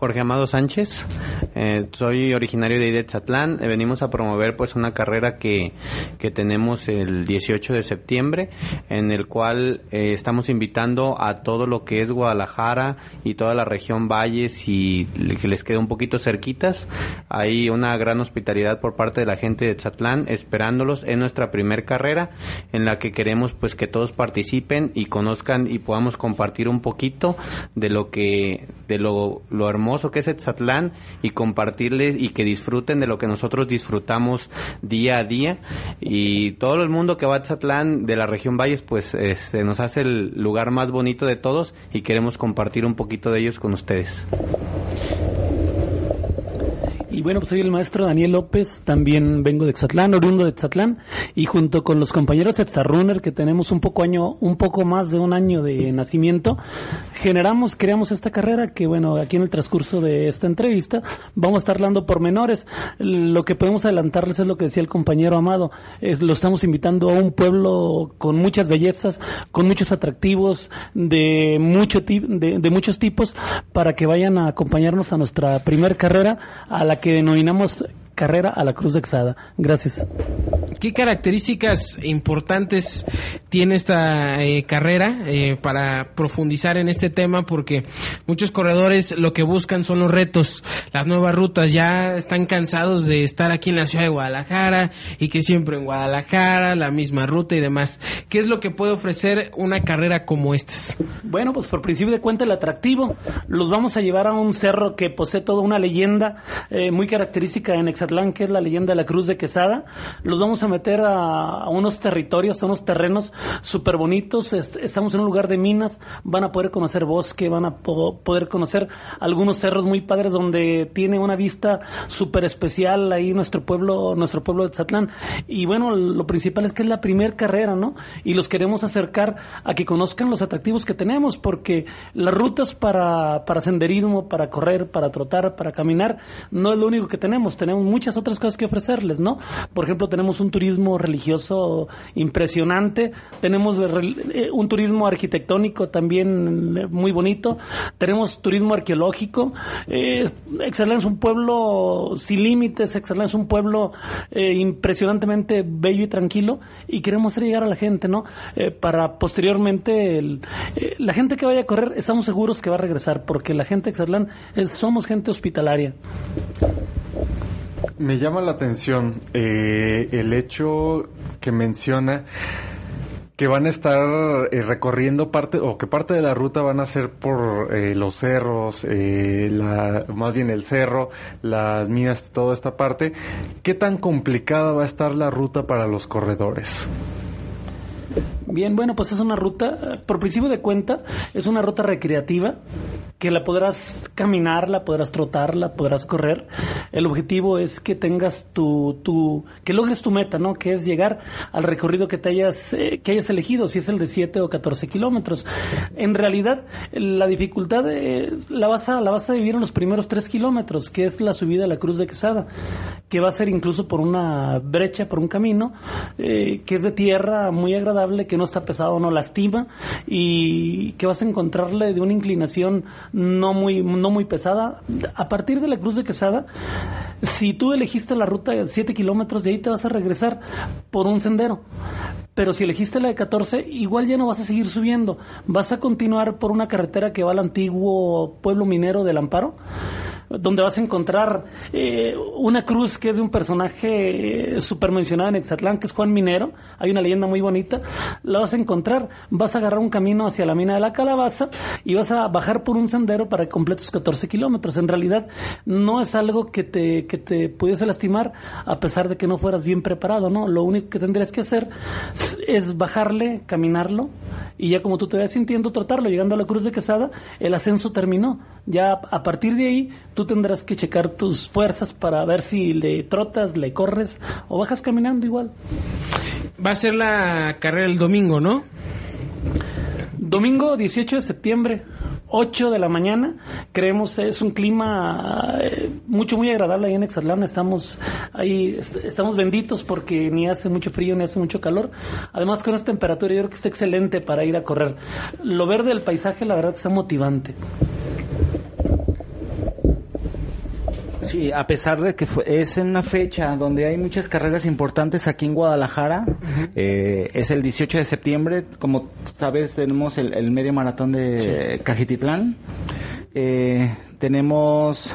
Jorge 0.00 0.20
Amado 0.20 0.46
Sánchez, 0.46 1.06
eh, 1.54 1.86
soy 1.92 2.32
originario 2.32 2.80
de 2.80 2.88
Idetzatlán, 2.88 3.62
eh, 3.62 3.68
venimos 3.68 4.00
a 4.00 4.08
promover 4.08 4.56
pues 4.56 4.74
una 4.74 4.94
carrera 4.94 5.36
que, 5.36 5.74
que 6.18 6.30
tenemos 6.30 6.88
el 6.88 7.26
18 7.26 7.74
de 7.74 7.82
septiembre, 7.82 8.48
en 8.88 9.12
el 9.12 9.26
cual 9.26 9.82
eh, 9.90 10.14
estamos 10.14 10.48
invitando 10.48 11.20
a 11.20 11.42
todo 11.42 11.66
lo 11.66 11.84
que 11.84 12.00
es 12.00 12.10
Guadalajara 12.10 12.96
y 13.24 13.34
toda 13.34 13.54
la 13.54 13.66
región 13.66 14.08
Valles 14.08 14.66
y 14.66 15.04
que 15.38 15.48
les 15.48 15.64
quede 15.64 15.76
un 15.76 15.86
poquito 15.86 16.18
cerquitas. 16.18 16.88
Hay 17.28 17.68
una 17.68 17.94
gran 17.98 18.22
hospitalidad 18.22 18.80
por 18.80 18.96
parte 18.96 19.20
de 19.20 19.26
la 19.26 19.36
gente 19.36 19.66
de 19.66 19.74
Tzatlán 19.74 20.24
esperándolos. 20.28 21.04
En 21.04 21.20
nuestra 21.20 21.50
primer 21.50 21.84
carrera 21.84 22.30
en 22.72 22.86
la 22.86 22.98
que 22.98 23.12
queremos 23.12 23.52
pues 23.52 23.74
que 23.74 23.86
todos 23.86 24.12
participen 24.12 24.92
y 24.94 25.06
conozcan 25.06 25.66
y 25.70 25.78
podamos 25.78 26.16
compartir 26.16 26.70
un 26.70 26.80
poquito 26.80 27.36
de 27.74 27.90
lo 27.90 28.10
que 28.10 28.66
de 28.88 28.98
lo, 28.98 29.42
lo 29.50 29.68
hermoso 29.68 29.89
que 30.10 30.20
es 30.20 30.28
Etzatlán 30.28 30.92
y 31.22 31.30
compartirles 31.30 32.16
y 32.16 32.30
que 32.30 32.44
disfruten 32.44 33.00
de 33.00 33.06
lo 33.06 33.18
que 33.18 33.26
nosotros 33.26 33.68
disfrutamos 33.68 34.50
día 34.82 35.18
a 35.18 35.24
día 35.24 35.58
y 36.00 36.52
todo 36.52 36.82
el 36.82 36.88
mundo 36.88 37.16
que 37.16 37.26
va 37.26 37.34
a 37.34 37.38
Etzatlán 37.38 38.06
de 38.06 38.16
la 38.16 38.26
región 38.26 38.56
Valles 38.56 38.82
pues 38.82 39.14
este, 39.14 39.64
nos 39.64 39.80
hace 39.80 40.02
el 40.02 40.40
lugar 40.40 40.70
más 40.70 40.90
bonito 40.90 41.26
de 41.26 41.36
todos 41.36 41.74
y 41.92 42.02
queremos 42.02 42.38
compartir 42.38 42.84
un 42.86 42.94
poquito 42.94 43.30
de 43.30 43.40
ellos 43.40 43.58
con 43.58 43.72
ustedes. 43.72 44.26
Y 47.20 47.22
bueno, 47.22 47.40
pues 47.40 47.50
soy 47.50 47.60
el 47.60 47.70
maestro 47.70 48.06
Daniel 48.06 48.32
López, 48.32 48.80
también 48.82 49.42
vengo 49.42 49.66
de 49.66 49.72
Exatlán, 49.72 50.14
oriundo 50.14 50.44
de 50.44 50.50
Exatlán, 50.52 51.00
y 51.34 51.44
junto 51.44 51.84
con 51.84 52.00
los 52.00 52.14
compañeros 52.14 52.58
Exarunner, 52.58 53.20
que 53.20 53.30
tenemos 53.30 53.72
un 53.72 53.80
poco 53.80 54.02
año, 54.02 54.38
un 54.40 54.56
poco 54.56 54.86
más 54.86 55.10
de 55.10 55.18
un 55.18 55.34
año 55.34 55.62
de 55.62 55.92
nacimiento, 55.92 56.56
generamos, 57.12 57.76
creamos 57.76 58.10
esta 58.10 58.30
carrera 58.30 58.72
que 58.72 58.86
bueno, 58.86 59.16
aquí 59.16 59.36
en 59.36 59.42
el 59.42 59.50
transcurso 59.50 60.00
de 60.00 60.28
esta 60.28 60.46
entrevista 60.46 61.02
vamos 61.34 61.56
a 61.56 61.58
estar 61.58 61.76
hablando 61.76 62.06
por 62.06 62.20
menores. 62.20 62.66
Lo 62.96 63.44
que 63.44 63.54
podemos 63.54 63.84
adelantarles 63.84 64.40
es 64.40 64.46
lo 64.46 64.56
que 64.56 64.64
decía 64.64 64.82
el 64.82 64.88
compañero 64.88 65.36
Amado, 65.36 65.72
es, 66.00 66.22
lo 66.22 66.32
estamos 66.32 66.64
invitando 66.64 67.10
a 67.10 67.12
un 67.12 67.32
pueblo 67.32 68.14
con 68.16 68.36
muchas 68.36 68.66
bellezas, 68.66 69.20
con 69.52 69.68
muchos 69.68 69.92
atractivos 69.92 70.70
de 70.94 71.58
mucho 71.60 72.00
de, 72.00 72.58
de 72.58 72.70
muchos 72.70 72.98
tipos 72.98 73.36
para 73.74 73.94
que 73.94 74.06
vayan 74.06 74.38
a 74.38 74.46
acompañarnos 74.46 75.12
a 75.12 75.18
nuestra 75.18 75.58
primer 75.64 75.98
carrera 75.98 76.38
a 76.70 76.82
la 76.82 76.96
que 76.96 77.09
denominamos 77.12 77.84
carrera 78.20 78.50
a 78.50 78.64
la 78.64 78.74
Cruz 78.74 78.92
de 78.92 78.98
Exada. 78.98 79.34
Gracias. 79.56 80.06
¿Qué 80.78 80.92
características 80.92 82.02
importantes 82.04 83.06
tiene 83.48 83.74
esta 83.74 84.42
eh, 84.42 84.64
carrera 84.64 85.20
eh, 85.26 85.56
para 85.56 86.14
profundizar 86.14 86.76
en 86.76 86.88
este 86.88 87.08
tema? 87.08 87.44
Porque 87.46 87.84
muchos 88.26 88.50
corredores 88.50 89.16
lo 89.18 89.32
que 89.32 89.42
buscan 89.42 89.84
son 89.84 90.00
los 90.00 90.10
retos, 90.10 90.62
las 90.92 91.06
nuevas 91.06 91.34
rutas. 91.34 91.72
Ya 91.72 92.16
están 92.16 92.44
cansados 92.44 93.06
de 93.06 93.24
estar 93.24 93.52
aquí 93.52 93.70
en 93.70 93.76
la 93.76 93.86
ciudad 93.86 94.04
de 94.04 94.10
Guadalajara 94.10 94.90
y 95.18 95.28
que 95.28 95.42
siempre 95.42 95.78
en 95.78 95.84
Guadalajara, 95.84 96.74
la 96.74 96.90
misma 96.90 97.26
ruta 97.26 97.56
y 97.56 97.60
demás. 97.60 98.00
¿Qué 98.28 98.38
es 98.38 98.48
lo 98.48 98.60
que 98.60 98.70
puede 98.70 98.92
ofrecer 98.92 99.50
una 99.56 99.82
carrera 99.82 100.24
como 100.26 100.54
esta? 100.54 100.72
Bueno, 101.22 101.52
pues 101.52 101.68
por 101.68 101.80
principio 101.80 102.12
de 102.12 102.20
cuenta 102.20 102.44
el 102.44 102.50
atractivo. 102.52 103.16
Los 103.48 103.70
vamos 103.70 103.96
a 103.96 104.02
llevar 104.02 104.26
a 104.26 104.32
un 104.32 104.52
cerro 104.54 104.94
que 104.94 105.10
posee 105.10 105.40
toda 105.40 105.62
una 105.62 105.78
leyenda 105.78 106.42
eh, 106.70 106.90
muy 106.90 107.06
característica 107.06 107.74
en 107.74 107.88
Exatlán, 108.10 108.32
que 108.32 108.44
es 108.44 108.50
la 108.50 108.60
leyenda 108.60 108.90
de 108.92 108.96
la 108.96 109.06
Cruz 109.06 109.26
de 109.28 109.36
Quesada. 109.36 109.84
Los 110.24 110.40
vamos 110.40 110.62
a 110.64 110.68
meter 110.68 111.00
a, 111.04 111.68
unos 111.68 112.00
territorios, 112.00 112.60
a 112.62 112.66
unos 112.66 112.84
terrenos 112.84 113.32
súper 113.62 113.96
bonitos. 113.96 114.52
Est- 114.52 114.76
estamos 114.76 115.14
en 115.14 115.20
un 115.20 115.26
lugar 115.26 115.46
de 115.46 115.56
minas. 115.58 116.00
Van 116.24 116.42
a 116.42 116.50
poder 116.50 116.72
conocer 116.72 117.04
bosque, 117.04 117.48
van 117.48 117.64
a 117.66 117.76
po- 117.76 118.18
poder 118.18 118.48
conocer 118.48 118.88
algunos 119.20 119.58
cerros 119.58 119.84
muy 119.84 120.00
padres 120.00 120.32
donde 120.32 120.90
tiene 120.92 121.18
una 121.20 121.36
vista 121.36 121.80
súper 122.08 122.44
especial 122.44 123.12
ahí 123.12 123.32
nuestro 123.32 123.62
pueblo, 123.62 124.14
nuestro 124.16 124.42
pueblo 124.42 124.64
de 124.64 124.70
Exatlán. 124.70 125.10
Y 125.46 125.66
bueno, 125.66 125.94
lo 125.94 126.26
principal 126.26 126.64
es 126.64 126.72
que 126.72 126.82
es 126.82 126.88
la 126.88 127.00
primer 127.00 127.36
carrera, 127.36 127.76
¿no? 127.76 127.94
Y 128.24 128.34
los 128.34 128.48
queremos 128.48 128.82
acercar 128.82 129.36
a 129.62 129.74
que 129.74 129.84
conozcan 129.84 130.30
los 130.30 130.42
atractivos 130.42 130.84
que 130.84 130.94
tenemos, 130.94 131.38
porque 131.38 131.86
las 132.14 132.34
rutas 132.34 132.74
para, 132.74 133.44
para 133.44 133.60
senderismo, 133.60 134.28
para 134.28 134.50
correr, 134.50 134.90
para 134.90 135.10
trotar, 135.12 135.54
para 135.54 135.70
caminar, 135.70 136.18
no 136.50 136.72
es 136.72 136.78
lo 136.78 136.88
único 136.88 137.06
que 137.06 137.16
tenemos. 137.18 137.56
Tenemos 137.56 137.84
muchas 138.00 138.16
otras 138.16 138.40
cosas 138.40 138.56
que 138.56 138.64
ofrecerles, 138.64 139.20
¿no? 139.20 139.36
Por 139.74 139.84
ejemplo, 139.84 140.08
tenemos 140.08 140.40
un 140.40 140.50
turismo 140.50 140.96
religioso 140.96 141.86
impresionante, 142.14 143.12
tenemos 143.42 143.78
eh, 143.78 144.48
un 144.50 144.68
turismo 144.70 145.06
arquitectónico 145.06 145.90
también 145.90 146.78
eh, 146.78 146.86
muy 146.86 147.12
bonito, 147.12 147.58
tenemos 147.98 148.40
turismo 148.40 148.72
arqueológico. 148.72 149.52
Eh, 149.86 150.30
es 150.60 151.04
un 151.04 151.18
pueblo 151.18 152.14
sin 152.16 152.42
límites, 152.42 152.96
Exalán 152.96 153.26
es 153.26 153.34
un 153.34 153.46
pueblo 153.46 153.92
eh, 154.30 154.54
impresionantemente 154.54 155.62
bello 155.62 156.04
y 156.04 156.08
tranquilo 156.08 156.60
y 156.88 157.02
queremos 157.02 157.34
hacer 157.34 157.44
llegar 157.44 157.64
a 157.64 157.66
la 157.66 157.76
gente, 157.76 158.08
¿no? 158.08 158.24
Para 158.80 159.18
posteriormente, 159.18 160.22
la 160.98 161.12
gente 161.12 161.36
que 161.36 161.44
vaya 161.44 161.60
a 161.60 161.66
correr, 161.66 161.92
estamos 161.96 162.24
seguros 162.24 162.62
que 162.62 162.70
va 162.70 162.76
a 162.76 162.78
regresar 162.78 163.26
porque 163.26 163.52
la 163.52 163.66
gente 163.66 163.84
de 163.84 163.90
Exalán 163.90 164.28
es, 164.54 164.70
somos 164.70 165.04
gente 165.04 165.30
hospitalaria. 165.30 165.92
Me 167.98 168.18
llama 168.18 168.40
la 168.40 168.52
atención 168.52 169.20
eh, 169.32 170.08
el 170.12 170.32
hecho 170.32 171.08
que 171.40 171.52
menciona 171.52 172.24
que 173.40 173.48
van 173.48 173.64
a 173.64 173.70
estar 173.70 174.50
eh, 174.52 174.60
recorriendo 174.60 175.30
parte 175.30 175.58
o 175.58 175.78
que 175.78 175.86
parte 175.86 176.12
de 176.12 176.20
la 176.20 176.34
ruta 176.34 176.60
van 176.60 176.78
a 176.78 176.84
ser 176.84 177.08
por 177.08 177.74
eh, 177.74 177.94
los 177.94 178.16
cerros, 178.16 178.84
eh, 178.84 179.48
la, 179.50 180.04
más 180.14 180.34
bien 180.34 180.50
el 180.50 180.62
cerro, 180.62 181.08
las 181.40 181.88
minas, 181.88 182.32
toda 182.32 182.52
esta 182.52 182.76
parte. 182.76 183.14
¿Qué 183.62 183.72
tan 183.72 183.96
complicada 183.96 184.72
va 184.72 184.82
a 184.82 184.84
estar 184.84 185.14
la 185.14 185.30
ruta 185.30 185.66
para 185.66 185.86
los 185.86 186.06
corredores? 186.06 186.86
Bien, 188.52 188.74
bueno, 188.74 188.96
pues 188.96 189.12
es 189.12 189.20
una 189.20 189.36
ruta, 189.36 190.02
por 190.06 190.18
principio 190.18 190.48
de 190.48 190.60
cuenta, 190.60 191.02
es 191.34 191.46
una 191.46 191.62
ruta 191.62 191.82
recreativa. 191.82 192.56
que 193.18 193.30
la 193.30 193.44
podrás 193.44 194.10
caminar, 194.14 194.70
la 194.70 194.86
podrás 194.86 195.12
trotar, 195.12 195.54
la 195.54 195.74
podrás 195.74 196.06
correr. 196.06 196.48
El 196.90 197.04
objetivo 197.04 197.58
es 197.58 197.78
que 197.78 197.94
tengas 197.94 198.46
tu, 198.54 198.98
tu 199.02 199.44
que 199.62 199.74
logres 199.74 200.00
tu 200.00 200.10
meta, 200.10 200.38
¿no? 200.38 200.54
Que 200.54 200.72
es 200.72 200.86
llegar 200.86 201.18
al 201.52 201.64
recorrido 201.64 202.08
que 202.08 202.16
te 202.16 202.30
hayas, 202.30 202.72
eh, 202.72 203.02
que 203.04 203.12
hayas 203.12 203.28
elegido, 203.28 203.68
si 203.68 203.80
es 203.80 203.90
el 203.90 203.98
de 203.98 204.06
7 204.06 204.40
o 204.40 204.48
14 204.48 204.88
kilómetros. 204.88 205.44
En 205.96 206.14
realidad, 206.14 206.62
la 206.92 207.26
dificultad 207.26 207.84
eh, 207.90 208.32
la 208.48 208.68
vas 208.68 208.88
a, 208.88 209.02
la 209.02 209.10
vas 209.10 209.28
a 209.28 209.34
vivir 209.34 209.54
en 209.54 209.60
los 209.60 209.72
primeros 209.72 210.08
3 210.08 210.26
kilómetros, 210.26 210.88
que 210.88 211.04
es 211.04 211.20
la 211.20 211.34
subida 211.34 211.64
a 211.64 211.68
la 211.68 211.76
Cruz 211.76 211.98
de 211.98 212.06
Quesada, 212.06 212.46
que 213.10 213.20
va 213.20 213.28
a 213.28 213.32
ser 213.32 213.50
incluso 213.50 213.86
por 213.86 214.00
una 214.00 214.60
brecha, 214.60 215.10
por 215.10 215.18
un 215.18 215.28
camino, 215.28 215.74
eh, 216.16 216.62
que 216.64 216.76
es 216.76 216.82
de 216.82 216.92
tierra 216.92 217.50
muy 217.50 217.74
agradable, 217.74 218.26
que 218.26 218.38
no 218.40 218.44
está 218.44 218.64
pesado, 218.64 218.98
no 218.98 219.12
lastima, 219.12 219.68
y 220.06 220.92
que 220.92 221.06
vas 221.06 221.22
a 221.22 221.24
encontrarle 221.24 221.94
de 221.94 222.00
una 222.00 222.12
inclinación 222.12 222.84
no 223.12 223.54
muy, 223.54 223.82
no 223.82 224.10
muy 224.10 224.24
pesada. 224.24 224.82
A 225.14 225.28
partir 225.28 225.60
de 225.60 225.68
la 225.68 225.78
Cruz 225.78 225.94
de 225.94 226.02
Quesada, 226.04 226.46
si 227.22 227.54
tú 227.54 227.72
elegiste 227.72 228.16
la 228.16 228.26
ruta 228.26 228.52
de 228.52 228.66
7 228.66 228.94
kilómetros, 228.94 229.44
de 229.44 229.50
ahí 229.50 229.58
te 229.58 229.70
vas 229.70 229.84
a 229.84 229.88
regresar 229.88 230.40
por 230.90 231.06
un 231.06 231.20
sendero. 231.20 231.60
Pero 232.34 232.52
si 232.52 232.64
elegiste 232.64 233.00
la 233.00 233.08
de 233.08 233.14
14, 233.14 233.66
igual 233.68 234.06
ya 234.06 234.16
no 234.16 234.26
vas 234.26 234.40
a 234.40 234.44
seguir 234.44 234.66
subiendo. 234.68 235.18
Vas 235.46 235.72
a 235.72 235.80
continuar 235.80 236.38
por 236.38 236.50
una 236.50 236.68
carretera 236.68 237.12
que 237.12 237.22
va 237.22 237.32
al 237.32 237.38
antiguo 237.38 238.38
pueblo 238.40 238.64
minero 238.64 239.04
del 239.04 239.18
Amparo 239.18 239.56
donde 240.30 240.62
vas 240.62 240.78
a 240.78 240.80
encontrar 240.80 241.44
eh, 241.72 242.14
una 242.36 242.64
cruz 242.64 242.96
que 242.98 243.10
es 243.10 243.16
de 243.16 243.22
un 243.22 243.30
personaje 243.30 244.56
eh, 244.56 244.60
super 244.60 244.92
mencionado 244.92 245.28
en 245.30 245.36
Exatlán, 245.36 245.78
que 245.78 245.86
es 245.88 245.92
Juan 245.92 246.12
Minero. 246.12 246.52
Hay 246.78 246.90
una 246.92 247.00
leyenda 247.02 247.26
muy 247.26 247.40
bonita. 247.40 247.82
La 248.22 248.38
vas 248.38 248.54
a 248.54 248.56
encontrar, 248.56 249.08
vas 249.30 249.54
a 249.54 249.58
agarrar 249.58 249.80
un 249.80 249.90
camino 249.90 250.26
hacia 250.26 250.46
la 250.46 250.54
mina 250.54 250.74
de 250.74 250.80
la 250.80 250.92
calabaza 250.92 251.50
y 251.84 251.94
vas 251.94 252.10
a 252.12 252.28
bajar 252.28 252.62
por 252.62 252.76
un 252.76 252.88
sendero 252.88 253.28
para 253.28 253.44
que 253.44 253.50
completes 253.50 253.90
14 253.90 254.28
kilómetros. 254.28 254.76
En 254.76 254.86
realidad, 254.88 255.26
no 255.66 256.00
es 256.00 256.14
algo 256.14 256.52
que 256.52 256.62
te, 256.64 257.06
que 257.06 257.18
te 257.18 257.48
pudiese 257.48 257.84
lastimar 257.84 258.32
a 258.64 258.78
pesar 258.78 259.08
de 259.08 259.16
que 259.16 259.26
no 259.26 259.36
fueras 259.36 259.64
bien 259.64 259.82
preparado, 259.82 260.30
¿no? 260.30 260.46
Lo 260.46 260.62
único 260.62 260.88
que 260.90 260.98
tendrías 261.00 261.32
que 261.32 261.40
hacer 261.40 261.68
es- 262.46 262.76
bajarle, 262.76 263.42
caminarlo 263.46 264.10
y 264.56 264.70
ya 264.70 264.82
como 264.82 264.96
tú 264.96 265.08
te 265.08 265.16
vayas 265.16 265.32
sintiendo, 265.32 265.72
tratarlo. 265.72 266.08
Llegando 266.08 266.34
a 266.34 266.38
la 266.38 266.44
Cruz 266.44 266.62
de 266.64 266.70
Quesada, 266.72 267.10
el 267.40 267.52
ascenso 267.54 267.90
terminó. 267.92 268.38
Ya 268.70 268.92
a 268.92 269.22
partir 269.22 269.56
de 269.56 269.66
ahí, 269.66 269.88
tú 270.14 270.24
tendrás 270.26 270.62
que 270.62 270.76
checar 270.76 271.08
tus 271.10 271.48
fuerzas 271.48 271.92
para 271.92 272.24
ver 272.24 272.40
si 272.42 272.72
le 272.72 273.02
trotas, 273.02 273.56
le 273.56 273.72
corres 273.72 274.20
o 274.48 274.58
bajas 274.58 274.80
caminando 274.80 275.26
igual. 275.26 275.50
Va 276.64 276.70
a 276.70 276.74
ser 276.76 276.94
la 276.94 277.56
carrera 277.58 277.86
el 277.86 277.98
domingo, 277.98 278.38
¿no? 278.40 278.62
Domingo 280.18 280.76
18 280.76 281.16
de 281.16 281.22
septiembre, 281.22 281.82
8 282.28 282.70
de 282.70 282.78
la 282.78 282.88
mañana. 282.88 283.36
Creemos 283.72 284.18
es 284.18 284.42
un 284.42 284.50
clima 284.50 285.58
eh, 285.62 285.90
mucho, 286.06 286.36
muy 286.36 286.50
agradable 286.50 286.86
ahí 286.88 286.94
en 286.94 287.02
Exatlán. 287.02 287.42
Estamos 287.42 287.98
ahí, 288.32 288.76
est- 288.78 289.04
estamos 289.04 289.34
benditos 289.36 289.82
porque 289.82 290.30
ni 290.30 290.48
hace 290.48 290.68
mucho 290.68 290.90
frío 290.90 291.16
ni 291.16 291.24
hace 291.24 291.38
mucho 291.38 291.60
calor. 291.60 291.90
Además, 292.32 292.62
con 292.62 292.74
esta 292.74 292.86
temperatura, 292.92 293.34
yo 293.34 293.40
creo 293.40 293.50
que 293.50 293.56
está 293.56 293.68
excelente 293.68 294.20
para 294.20 294.44
ir 294.44 294.56
a 294.56 294.62
correr. 294.62 294.94
Lo 295.42 295.66
verde 295.66 295.88
del 295.88 296.02
paisaje, 296.02 296.44
la 296.44 296.54
verdad, 296.54 296.74
está 296.76 296.88
motivante. 296.90 297.54
Sí, 301.30 301.52
a 301.52 301.66
pesar 301.66 302.00
de 302.00 302.14
que 302.14 302.26
fue- 302.26 302.44
es 302.60 302.76
en 302.76 302.88
una 302.88 303.02
fecha 303.02 303.54
donde 303.56 303.86
hay 303.86 303.96
muchas 303.96 304.28
carreras 304.28 304.66
importantes 304.66 305.28
aquí 305.28 305.46
en 305.46 305.54
Guadalajara, 305.54 306.24
eh, 306.74 307.30
es 307.34 307.50
el 307.50 307.62
18 307.62 307.98
de 307.98 308.04
septiembre, 308.04 308.64
como 308.78 309.10
sabes 309.36 309.74
tenemos 309.74 310.18
el, 310.18 310.34
el 310.34 310.50
medio 310.50 310.72
maratón 310.72 311.12
de 311.12 311.80
Cajititlán, 311.84 312.56
Eh, 313.32 313.94
tenemos 314.20 315.10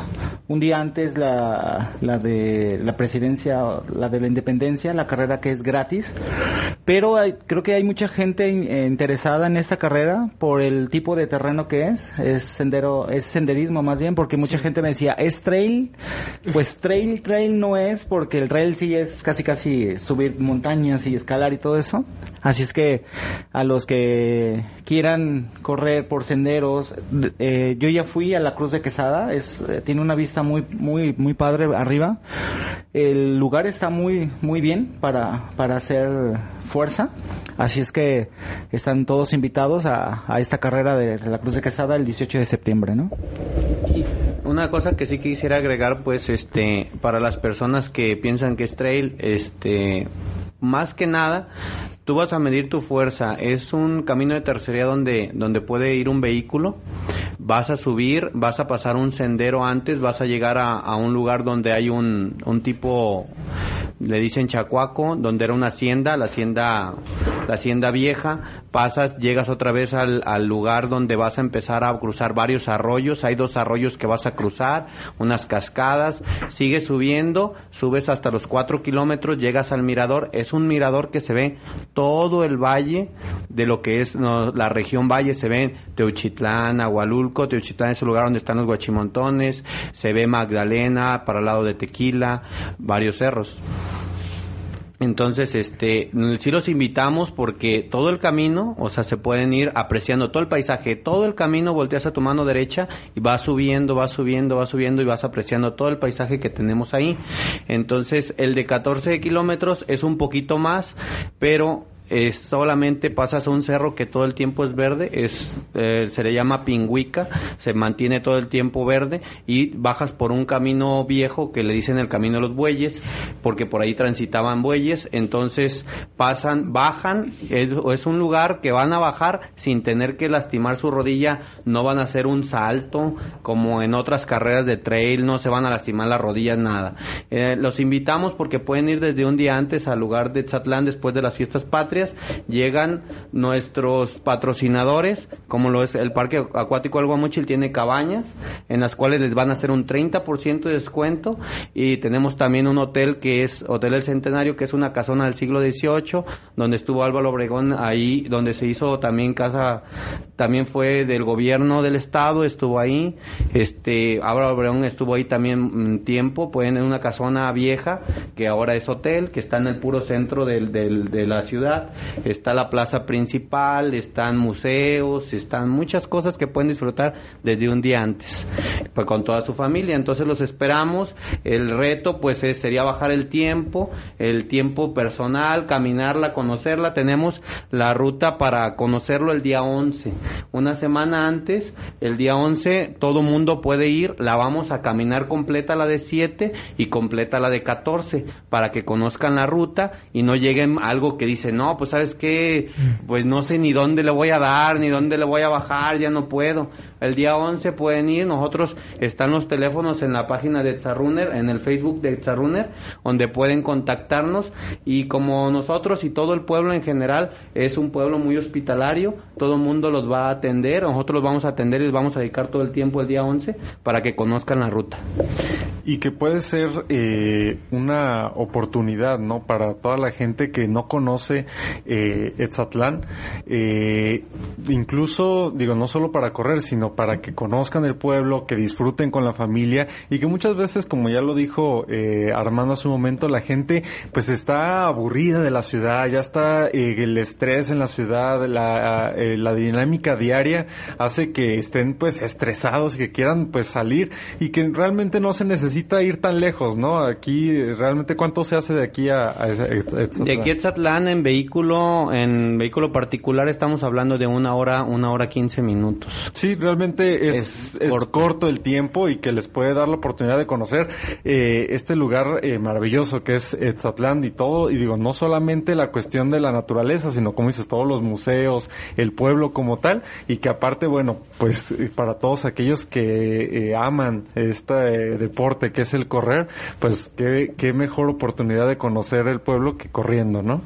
un 0.47 0.59
día 0.59 0.81
antes 0.81 1.17
la, 1.17 1.93
la 2.01 2.17
de 2.19 2.79
la 2.83 2.97
presidencia, 2.97 3.61
la 3.97 4.09
de 4.09 4.19
la 4.19 4.27
independencia, 4.27 4.93
la 4.93 5.07
carrera 5.07 5.39
que 5.39 5.51
es 5.51 5.63
gratis, 5.63 6.13
pero 6.83 7.15
hay- 7.15 7.35
creo 7.47 7.63
que 7.63 7.73
hay 7.75 7.83
mucha 7.83 8.07
gente 8.07 8.49
eh, 8.49 8.85
interesada 8.87 9.47
en 9.47 9.57
esta 9.57 9.77
carrera 9.77 10.29
por 10.39 10.61
el 10.61 10.89
tipo 10.89 11.15
de 11.15 11.27
terreno 11.27 11.67
que 11.67 11.87
es, 11.87 12.11
es 12.19 12.43
sendero, 12.43 13.07
es 13.09 13.25
senderismo 13.25 13.81
más 13.83 13.99
bien, 13.99 14.15
porque 14.15 14.37
mucha 14.37 14.57
gente 14.57 14.81
me 14.81 14.89
decía, 14.89 15.13
¿es 15.13 15.41
trail? 15.41 15.91
Pues 16.51 16.77
trail, 16.77 17.21
trail 17.21 17.59
no 17.59 17.77
es, 17.77 18.03
porque 18.05 18.39
el 18.39 18.49
trail 18.49 18.75
sí 18.75 18.93
es 18.95 19.23
casi 19.23 19.43
casi 19.43 19.97
subir 19.97 20.39
montañas 20.39 21.05
y 21.07 21.15
escalar 21.15 21.53
y 21.53 21.57
todo 21.57 21.77
eso. 21.77 22.05
Así 22.41 22.61
es 22.63 22.73
que 22.73 23.03
a 23.53 23.63
los 23.63 23.85
que 23.87 24.63
quieran 24.83 25.51
correr 25.61 26.07
por 26.07 26.23
senderos, 26.23 26.93
eh, 27.39 27.75
yo 27.79 27.89
ya 27.89 28.03
fui 28.03 28.33
a 28.35 28.39
la 28.39 28.53
Cruz 28.55 28.71
de 28.71 28.81
Es, 29.33 29.59
eh, 29.67 29.81
tiene 29.83 30.01
una 30.01 30.15
vista 30.15 30.43
muy, 30.43 30.65
muy, 30.71 31.13
muy 31.17 31.33
padre 31.33 31.75
arriba. 31.75 32.19
El 32.93 33.37
lugar 33.37 33.67
está 33.67 33.89
muy, 33.89 34.31
muy 34.41 34.61
bien 34.61 34.97
para, 35.01 35.51
para 35.57 35.75
hacer 35.75 36.09
fuerza. 36.67 37.09
Así 37.57 37.79
es 37.79 37.91
que 37.91 38.29
están 38.71 39.05
todos 39.05 39.33
invitados 39.33 39.85
a, 39.85 40.23
a 40.27 40.39
esta 40.39 40.59
carrera 40.59 40.95
de 40.95 41.19
la 41.19 41.39
Cruz 41.39 41.55
de 41.55 41.61
Quesada 41.61 41.95
el 41.95 42.05
18 42.05 42.39
de 42.39 42.45
septiembre, 42.45 42.95
¿no? 42.95 43.11
Una 44.45 44.69
cosa 44.69 44.95
que 44.95 45.07
sí 45.07 45.19
quisiera 45.19 45.57
agregar, 45.57 46.03
pues, 46.03 46.29
este, 46.29 46.91
para 47.01 47.19
las 47.19 47.35
personas 47.37 47.89
que 47.89 48.15
piensan 48.15 48.55
que 48.55 48.63
es 48.63 48.75
trail, 48.75 49.15
este, 49.19 50.07
más 50.59 50.93
que 50.93 51.07
nada, 51.07 51.49
tú 52.05 52.15
vas 52.15 52.33
a 52.33 52.39
medir 52.39 52.69
tu 52.69 52.81
fuerza. 52.81 53.33
Es 53.33 53.73
un 53.73 54.03
camino 54.03 54.33
de 54.33 54.41
tercería 54.41 54.85
donde, 54.85 55.31
donde 55.33 55.61
puede 55.61 55.95
ir 55.95 56.09
un 56.09 56.21
vehículo. 56.21 56.77
Vas 57.37 57.69
a 57.69 57.77
subir, 57.77 58.31
vas 58.33 58.59
a 58.59 58.67
pasar 58.67 58.95
un 58.95 59.11
sendero 59.11 59.65
antes, 59.65 59.99
vas 59.99 60.21
a 60.21 60.25
llegar 60.25 60.57
a, 60.57 60.73
a 60.79 60.95
un 60.95 61.13
lugar 61.13 61.43
donde 61.43 61.73
hay 61.73 61.89
un, 61.89 62.37
un 62.45 62.61
tipo, 62.61 63.27
le 63.99 64.19
dicen 64.19 64.47
Chacuaco, 64.47 65.15
donde 65.15 65.45
era 65.45 65.53
una 65.53 65.67
hacienda, 65.67 66.17
la 66.17 66.25
hacienda, 66.25 66.95
la 67.47 67.53
hacienda 67.53 67.91
vieja. 67.91 68.63
Pasas, 68.71 69.17
llegas 69.17 69.47
otra 69.47 69.71
vez 69.71 69.93
al, 69.93 70.21
al 70.25 70.47
lugar 70.47 70.89
donde 70.89 71.15
vas 71.15 71.37
a 71.37 71.41
empezar 71.41 71.85
a 71.85 71.97
cruzar 71.97 72.33
varios 72.33 72.67
arroyos. 72.67 73.23
Hay 73.23 73.35
dos 73.35 73.55
arroyos 73.55 73.97
que 73.97 74.05
vas 74.05 74.25
a 74.25 74.35
cruzar, 74.35 74.87
unas 75.17 75.45
cascadas. 75.45 76.23
Sigues 76.49 76.85
subiendo, 76.85 77.53
subes 77.71 78.09
hasta 78.09 78.31
los 78.31 78.47
cuatro 78.47 78.83
kilómetros, 78.83 79.37
llegas 79.37 79.71
al 79.71 79.81
mirador. 79.81 80.29
Es 80.33 80.51
un 80.51 80.67
mirador 80.67 81.09
que 81.09 81.21
se 81.21 81.33
ve 81.33 81.57
todo 81.93 82.43
el 82.43 82.57
valle 82.57 83.11
de 83.47 83.65
lo 83.65 83.81
que 83.81 84.01
es 84.01 84.15
no, 84.15 84.51
la 84.51 84.67
región 84.67 85.07
valle. 85.07 85.35
Se 85.35 85.47
ve 85.47 85.77
Teuchitlán, 85.95 86.81
Teuchitlán 87.33 87.91
es 87.91 88.01
el 88.01 88.07
lugar 88.07 88.25
donde 88.25 88.39
están 88.39 88.57
los 88.57 88.65
guachimontones. 88.65 89.63
Se 89.91 90.13
ve 90.13 90.27
Magdalena, 90.27 91.25
para 91.25 91.39
el 91.39 91.45
lado 91.45 91.63
de 91.63 91.73
Tequila, 91.73 92.43
varios 92.77 93.17
cerros. 93.17 93.59
Entonces, 94.99 95.53
este, 95.55 96.09
sí 96.39 96.51
los 96.51 96.69
invitamos 96.69 97.31
porque 97.31 97.81
todo 97.81 98.09
el 98.09 98.19
camino, 98.19 98.75
o 98.79 98.89
sea, 98.89 99.03
se 99.03 99.17
pueden 99.17 99.53
ir 99.53 99.71
apreciando 99.75 100.31
todo 100.31 100.41
el 100.41 100.47
paisaje, 100.47 100.95
todo 100.95 101.25
el 101.25 101.35
camino 101.35 101.73
volteas 101.73 102.05
a 102.05 102.11
tu 102.11 102.21
mano 102.21 102.45
derecha 102.45 102.87
y 103.13 103.19
vas 103.19 103.41
subiendo, 103.41 103.95
vas 103.95 104.11
subiendo, 104.11 104.55
vas 104.55 104.69
subiendo 104.69 105.01
y 105.01 105.05
vas 105.05 105.23
apreciando 105.23 105.73
todo 105.73 105.89
el 105.89 105.97
paisaje 105.97 106.39
que 106.39 106.49
tenemos 106.49 106.93
ahí. 106.93 107.17
Entonces, 107.67 108.33
el 108.37 108.55
de 108.55 108.65
14 108.65 109.19
kilómetros 109.19 109.83
es 109.87 110.03
un 110.03 110.17
poquito 110.17 110.57
más, 110.57 110.95
pero 111.39 111.85
es 112.09 112.39
solamente 112.39 113.09
pasas 113.09 113.47
a 113.47 113.49
un 113.49 113.63
cerro 113.63 113.95
que 113.95 114.05
todo 114.05 114.25
el 114.25 114.33
tiempo 114.33 114.63
es 114.63 114.75
verde, 114.75 115.09
es 115.13 115.55
eh, 115.73 116.07
se 116.07 116.23
le 116.23 116.33
llama 116.33 116.65
pingüica, 116.65 117.27
se 117.57 117.73
mantiene 117.73 118.19
todo 118.19 118.37
el 118.37 118.47
tiempo 118.47 118.85
verde 118.85 119.21
y 119.47 119.75
bajas 119.75 120.11
por 120.11 120.31
un 120.31 120.45
camino 120.45 121.03
viejo 121.05 121.51
que 121.51 121.63
le 121.63 121.73
dicen 121.73 121.97
el 121.97 122.07
camino 122.07 122.35
de 122.35 122.41
los 122.41 122.55
bueyes, 122.55 123.01
porque 123.41 123.65
por 123.65 123.81
ahí 123.81 123.93
transitaban 123.93 124.61
bueyes, 124.61 125.09
entonces 125.11 125.85
pasan, 126.17 126.73
bajan, 126.73 127.33
es, 127.49 127.69
es 127.93 128.05
un 128.05 128.19
lugar 128.19 128.61
que 128.61 128.71
van 128.71 128.93
a 128.93 128.99
bajar 128.99 129.51
sin 129.55 129.83
tener 129.83 130.17
que 130.17 130.29
lastimar 130.29 130.77
su 130.77 130.91
rodilla, 130.91 131.41
no 131.65 131.83
van 131.83 131.99
a 131.99 132.03
hacer 132.03 132.27
un 132.27 132.43
salto 132.43 133.15
como 133.41 133.81
en 133.81 133.93
otras 133.93 134.25
carreras 134.25 134.65
de 134.65 134.77
trail, 134.77 135.25
no 135.25 135.39
se 135.39 135.49
van 135.49 135.65
a 135.65 135.69
lastimar 135.69 136.07
las 136.07 136.21
rodillas, 136.21 136.57
nada. 136.57 136.95
Eh, 137.29 137.55
los 137.57 137.79
invitamos 137.79 138.33
porque 138.33 138.59
pueden 138.59 138.89
ir 138.89 138.99
desde 138.99 139.25
un 139.25 139.37
día 139.37 139.55
antes 139.55 139.87
al 139.87 139.99
lugar 139.99 140.33
de 140.33 140.43
Tzatlán 140.43 140.85
después 140.85 141.15
de 141.15 141.21
las 141.21 141.33
fiestas 141.33 141.63
patrias, 141.63 141.94
llegan 142.47 143.03
nuestros 143.31 144.11
patrocinadores, 144.13 145.29
como 145.47 145.69
lo 145.69 145.83
es 145.83 145.95
el 145.95 146.11
Parque 146.11 146.45
Acuático 146.53 146.97
del 146.97 147.07
Guamuchil, 147.07 147.45
tiene 147.45 147.71
cabañas 147.71 148.33
en 148.69 148.79
las 148.79 148.95
cuales 148.95 149.21
les 149.21 149.33
van 149.33 149.49
a 149.49 149.53
hacer 149.53 149.71
un 149.71 149.85
30% 149.85 150.61
de 150.63 150.73
descuento 150.73 151.37
y 151.73 151.97
tenemos 151.97 152.37
también 152.37 152.67
un 152.67 152.77
hotel 152.77 153.17
que 153.19 153.43
es 153.43 153.63
Hotel 153.67 153.93
El 153.93 154.03
Centenario, 154.03 154.55
que 154.55 154.65
es 154.65 154.73
una 154.73 154.93
casona 154.93 155.25
del 155.25 155.33
siglo 155.35 155.61
XVIII, 155.61 156.23
donde 156.55 156.77
estuvo 156.77 157.03
Álvaro 157.03 157.29
Obregón 157.29 157.73
ahí, 157.77 158.21
donde 158.29 158.53
se 158.53 158.65
hizo 158.67 158.99
también 158.99 159.33
casa, 159.33 159.83
también 160.35 160.65
fue 160.65 161.05
del 161.05 161.23
gobierno 161.23 161.81
del 161.81 161.95
estado, 161.95 162.43
estuvo 162.43 162.79
ahí, 162.79 163.15
este, 163.53 164.19
Álvaro 164.23 164.53
Obregón 164.53 164.83
estuvo 164.83 165.13
ahí 165.15 165.25
también 165.25 166.03
tiempo, 166.03 166.51
pueden 166.51 166.77
en 166.77 166.83
una 166.83 166.99
casona 166.99 167.51
vieja, 167.51 168.01
que 168.35 168.47
ahora 168.47 168.75
es 168.75 168.89
hotel, 168.89 169.31
que 169.31 169.39
está 169.39 169.57
en 169.57 169.67
el 169.67 169.77
puro 169.77 170.01
centro 170.01 170.45
del- 170.45 170.71
de 170.71 171.25
la 171.27 171.41
ciudad, 171.43 171.84
está 172.23 172.53
la 172.53 172.69
plaza 172.69 173.05
principal, 173.05 173.93
están 173.93 174.37
museos, 174.37 175.33
están 175.33 175.69
muchas 175.69 176.07
cosas 176.07 176.37
que 176.37 176.47
pueden 176.47 176.69
disfrutar 176.69 177.13
desde 177.43 177.69
un 177.69 177.81
día 177.81 178.01
antes, 178.01 178.47
pues 178.93 179.05
con 179.05 179.23
toda 179.23 179.41
su 179.43 179.53
familia. 179.53 179.95
Entonces 179.95 180.27
los 180.27 180.41
esperamos. 180.41 181.15
El 181.43 181.77
reto 181.77 182.19
pues 182.19 182.43
es- 182.43 182.57
sería 182.59 182.83
bajar 182.83 183.11
el 183.11 183.27
tiempo, 183.27 183.91
el 184.19 184.47
tiempo 184.47 184.93
personal, 184.93 185.65
caminarla, 185.65 186.33
conocerla. 186.33 186.93
Tenemos 186.93 187.41
la 187.71 187.93
ruta 187.93 188.37
para 188.37 188.75
conocerlo 188.75 189.31
el 189.31 189.41
día 189.41 189.61
11. 189.61 190.13
Una 190.51 190.75
semana 190.75 191.27
antes, 191.27 191.73
el 192.01 192.17
día 192.17 192.35
11, 192.35 192.95
todo 192.99 193.21
mundo 193.21 193.61
puede 193.61 193.87
ir. 193.89 194.15
La 194.19 194.35
vamos 194.35 194.71
a 194.71 194.81
caminar 194.81 195.27
completa 195.27 195.75
la 195.75 195.85
de 195.87 195.99
7 195.99 196.53
y 196.77 196.87
completa 196.87 197.39
la 197.39 197.49
de 197.49 197.63
14 197.63 198.25
para 198.49 198.71
que 198.71 198.85
conozcan 198.85 199.35
la 199.35 199.45
ruta 199.45 199.93
y 200.13 200.23
no 200.23 200.35
lleguen 200.35 200.77
algo 200.81 201.17
que 201.17 201.25
dice, 201.25 201.51
no, 201.51 201.74
pues 201.77 201.91
sabes 201.91 202.15
qué, 202.15 202.71
pues 203.07 203.25
no 203.25 203.43
sé 203.43 203.57
ni 203.57 203.73
dónde 203.73 204.03
le 204.03 204.11
voy 204.11 204.29
a 204.29 204.39
dar, 204.39 204.79
ni 204.79 204.89
dónde 204.89 205.17
le 205.17 205.25
voy 205.25 205.41
a 205.41 205.49
bajar, 205.49 205.97
ya 205.97 206.09
no 206.09 206.29
puedo. 206.29 206.69
El 207.01 207.15
día 207.15 207.35
11 207.35 207.71
pueden 207.73 208.09
ir, 208.09 208.25
nosotros 208.25 208.75
están 208.99 209.31
los 209.31 209.47
teléfonos 209.47 210.01
en 210.01 210.13
la 210.13 210.27
página 210.27 210.63
de 210.63 210.71
Etzarunner, 210.71 211.33
en 211.35 211.49
el 211.49 211.59
Facebook 211.59 212.01
de 212.01 212.13
Etzarunner, 212.13 212.69
donde 213.03 213.27
pueden 213.27 213.61
contactarnos 213.61 214.51
y 214.85 215.07
como 215.07 215.51
nosotros 215.51 216.03
y 216.03 216.09
todo 216.09 216.33
el 216.33 216.41
pueblo 216.41 216.73
en 216.73 216.83
general 216.83 217.31
es 217.53 217.77
un 217.77 217.91
pueblo 217.91 218.17
muy 218.17 218.37
hospitalario, 218.37 219.15
todo 219.37 219.55
el 219.55 219.61
mundo 219.61 219.91
los 219.91 220.09
va 220.09 220.27
a 220.27 220.31
atender, 220.31 220.83
nosotros 220.83 221.15
los 221.15 221.23
vamos 221.23 221.45
a 221.45 221.49
atender 221.49 221.81
y 221.81 221.85
les 221.85 221.93
vamos 221.93 222.15
a 222.15 222.19
dedicar 222.19 222.47
todo 222.47 222.61
el 222.61 222.71
tiempo 222.71 223.01
el 223.01 223.07
día 223.07 223.23
11 223.23 223.55
para 223.83 224.01
que 224.01 224.15
conozcan 224.15 224.59
la 224.59 224.69
ruta. 224.69 224.97
Y 225.87 225.97
que 225.97 226.11
puede 226.11 226.41
ser 226.41 226.85
eh, 226.89 227.59
una 227.69 228.27
oportunidad, 228.27 229.19
¿no? 229.19 229.43
Para 229.43 229.75
toda 229.75 229.97
la 229.97 230.11
gente 230.11 230.49
que 230.49 230.67
no 230.67 230.87
conoce 230.87 231.45
eh, 231.85 232.33
Etzatlán. 232.37 233.05
Eh, 233.47 234.23
incluso, 234.67 235.51
digo, 235.51 235.75
no 235.75 235.87
solo 235.87 236.11
para 236.11 236.31
correr, 236.31 236.61
sino 236.61 236.95
para 236.95 237.21
que 237.21 237.33
conozcan 237.33 237.85
el 237.85 237.95
pueblo, 237.95 238.45
que 238.45 238.55
disfruten 238.55 239.11
con 239.11 239.23
la 239.25 239.33
familia 239.33 239.87
y 240.09 240.19
que 240.19 240.27
muchas 240.27 240.55
veces, 240.55 240.85
como 240.85 241.09
ya 241.09 241.21
lo 241.21 241.35
dijo 241.35 241.85
eh, 241.89 242.31
Armando 242.35 242.73
hace 242.73 242.87
un 242.87 242.93
momento, 242.93 243.27
la 243.27 243.41
gente 243.41 243.83
pues 244.11 244.29
está 244.29 244.85
aburrida 244.87 245.41
de 245.41 245.51
la 245.51 245.61
ciudad, 245.61 246.07
ya 246.07 246.19
está 246.19 246.67
eh, 246.67 246.95
el 246.97 247.17
estrés 247.17 247.69
en 247.69 247.79
la 247.79 247.87
ciudad, 247.87 248.45
la, 248.47 249.13
eh, 249.15 249.37
dinámica 249.55 250.15
diaria 250.15 250.67
hace 250.97 251.31
que 251.31 251.57
estén 251.57 251.95
pues 251.95 252.21
estresados 252.21 252.95
y 252.95 252.97
que 252.97 253.11
quieran 253.11 253.47
pues 253.47 253.67
salir 253.67 254.11
y 254.39 254.49
que 254.49 254.69
realmente 254.73 255.19
no 255.19 255.33
se 255.33 255.45
necesita 255.45 256.01
ir 256.03 256.21
tan 256.21 256.39
lejos, 256.39 256.77
¿no? 256.77 257.05
Aquí 257.05 257.49
eh, 257.49 257.73
realmente 257.73 258.15
cuánto 258.15 258.43
se 258.43 258.55
hace 258.55 258.73
de 258.73 258.83
aquí 258.83 259.09
a, 259.09 259.29
a? 259.29 259.47
De 259.47 260.33
aquí 260.33 260.49
a 260.49 260.53
Etzatlán 260.53 261.07
en 261.07 261.23
vehículo, 261.23 261.54
en 261.55 262.57
vehículo 262.57 262.91
particular 262.91 263.47
estamos 263.47 263.81
hablando 263.83 264.17
de 264.17 264.27
una 264.27 264.53
hora, 264.55 264.83
una 264.83 265.09
hora 265.11 265.29
quince 265.29 265.61
minutos. 265.61 266.11
Sí, 266.33 266.55
realmente 266.55 267.29
es, 267.29 267.75
Es 267.75 267.81
es 267.81 267.89
corto. 267.91 268.11
corto. 268.11 268.47
el 268.49 268.59
tiempo 268.59 269.07
y 269.07 269.17
que 269.17 269.31
les 269.31 269.47
puede 269.47 269.73
dar 269.73 269.87
la 269.87 269.95
oportunidad 269.95 270.37
de 270.37 270.45
conocer 270.45 270.89
eh, 271.23 271.67
este 271.69 271.95
lugar 271.95 272.41
eh, 272.43 272.59
maravilloso 272.59 273.23
que 273.23 273.35
es 273.35 273.53
Etzatlán 273.53 274.23
y 274.25 274.31
todo. 274.31 274.69
Y 274.69 274.75
digo, 274.75 274.97
no 274.97 275.13
solamente 275.13 275.75
la 275.75 275.91
cuestión 275.91 276.29
de 276.29 276.41
la 276.41 276.51
naturaleza, 276.51 277.11
sino 277.11 277.33
como 277.33 277.47
dices, 277.47 277.69
todos 277.69 277.87
los 277.87 278.01
museos, 278.01 278.69
el 278.97 279.13
pueblo 279.13 279.53
como 279.53 279.77
tal. 279.77 280.03
Y 280.27 280.37
que 280.37 280.49
aparte, 280.49 280.87
bueno, 280.87 281.19
pues 281.37 281.71
eh, 281.71 281.89
para 281.93 282.15
todos 282.15 282.43
aquellos 282.43 282.85
que 282.85 283.69
eh, 283.69 283.75
aman 283.77 284.25
este 284.35 284.73
eh, 284.73 285.17
deporte 285.17 285.71
que 285.71 285.83
es 285.83 285.93
el 285.93 286.09
correr, 286.09 286.49
pues 286.79 287.09
qué, 287.15 287.53
qué 287.55 287.71
mejor 287.71 288.09
oportunidad 288.09 288.67
de 288.67 288.77
conocer 288.77 289.27
el 289.29 289.39
pueblo 289.39 289.77
que 289.77 289.87
corriendo, 289.87 290.41
¿no? 290.41 290.61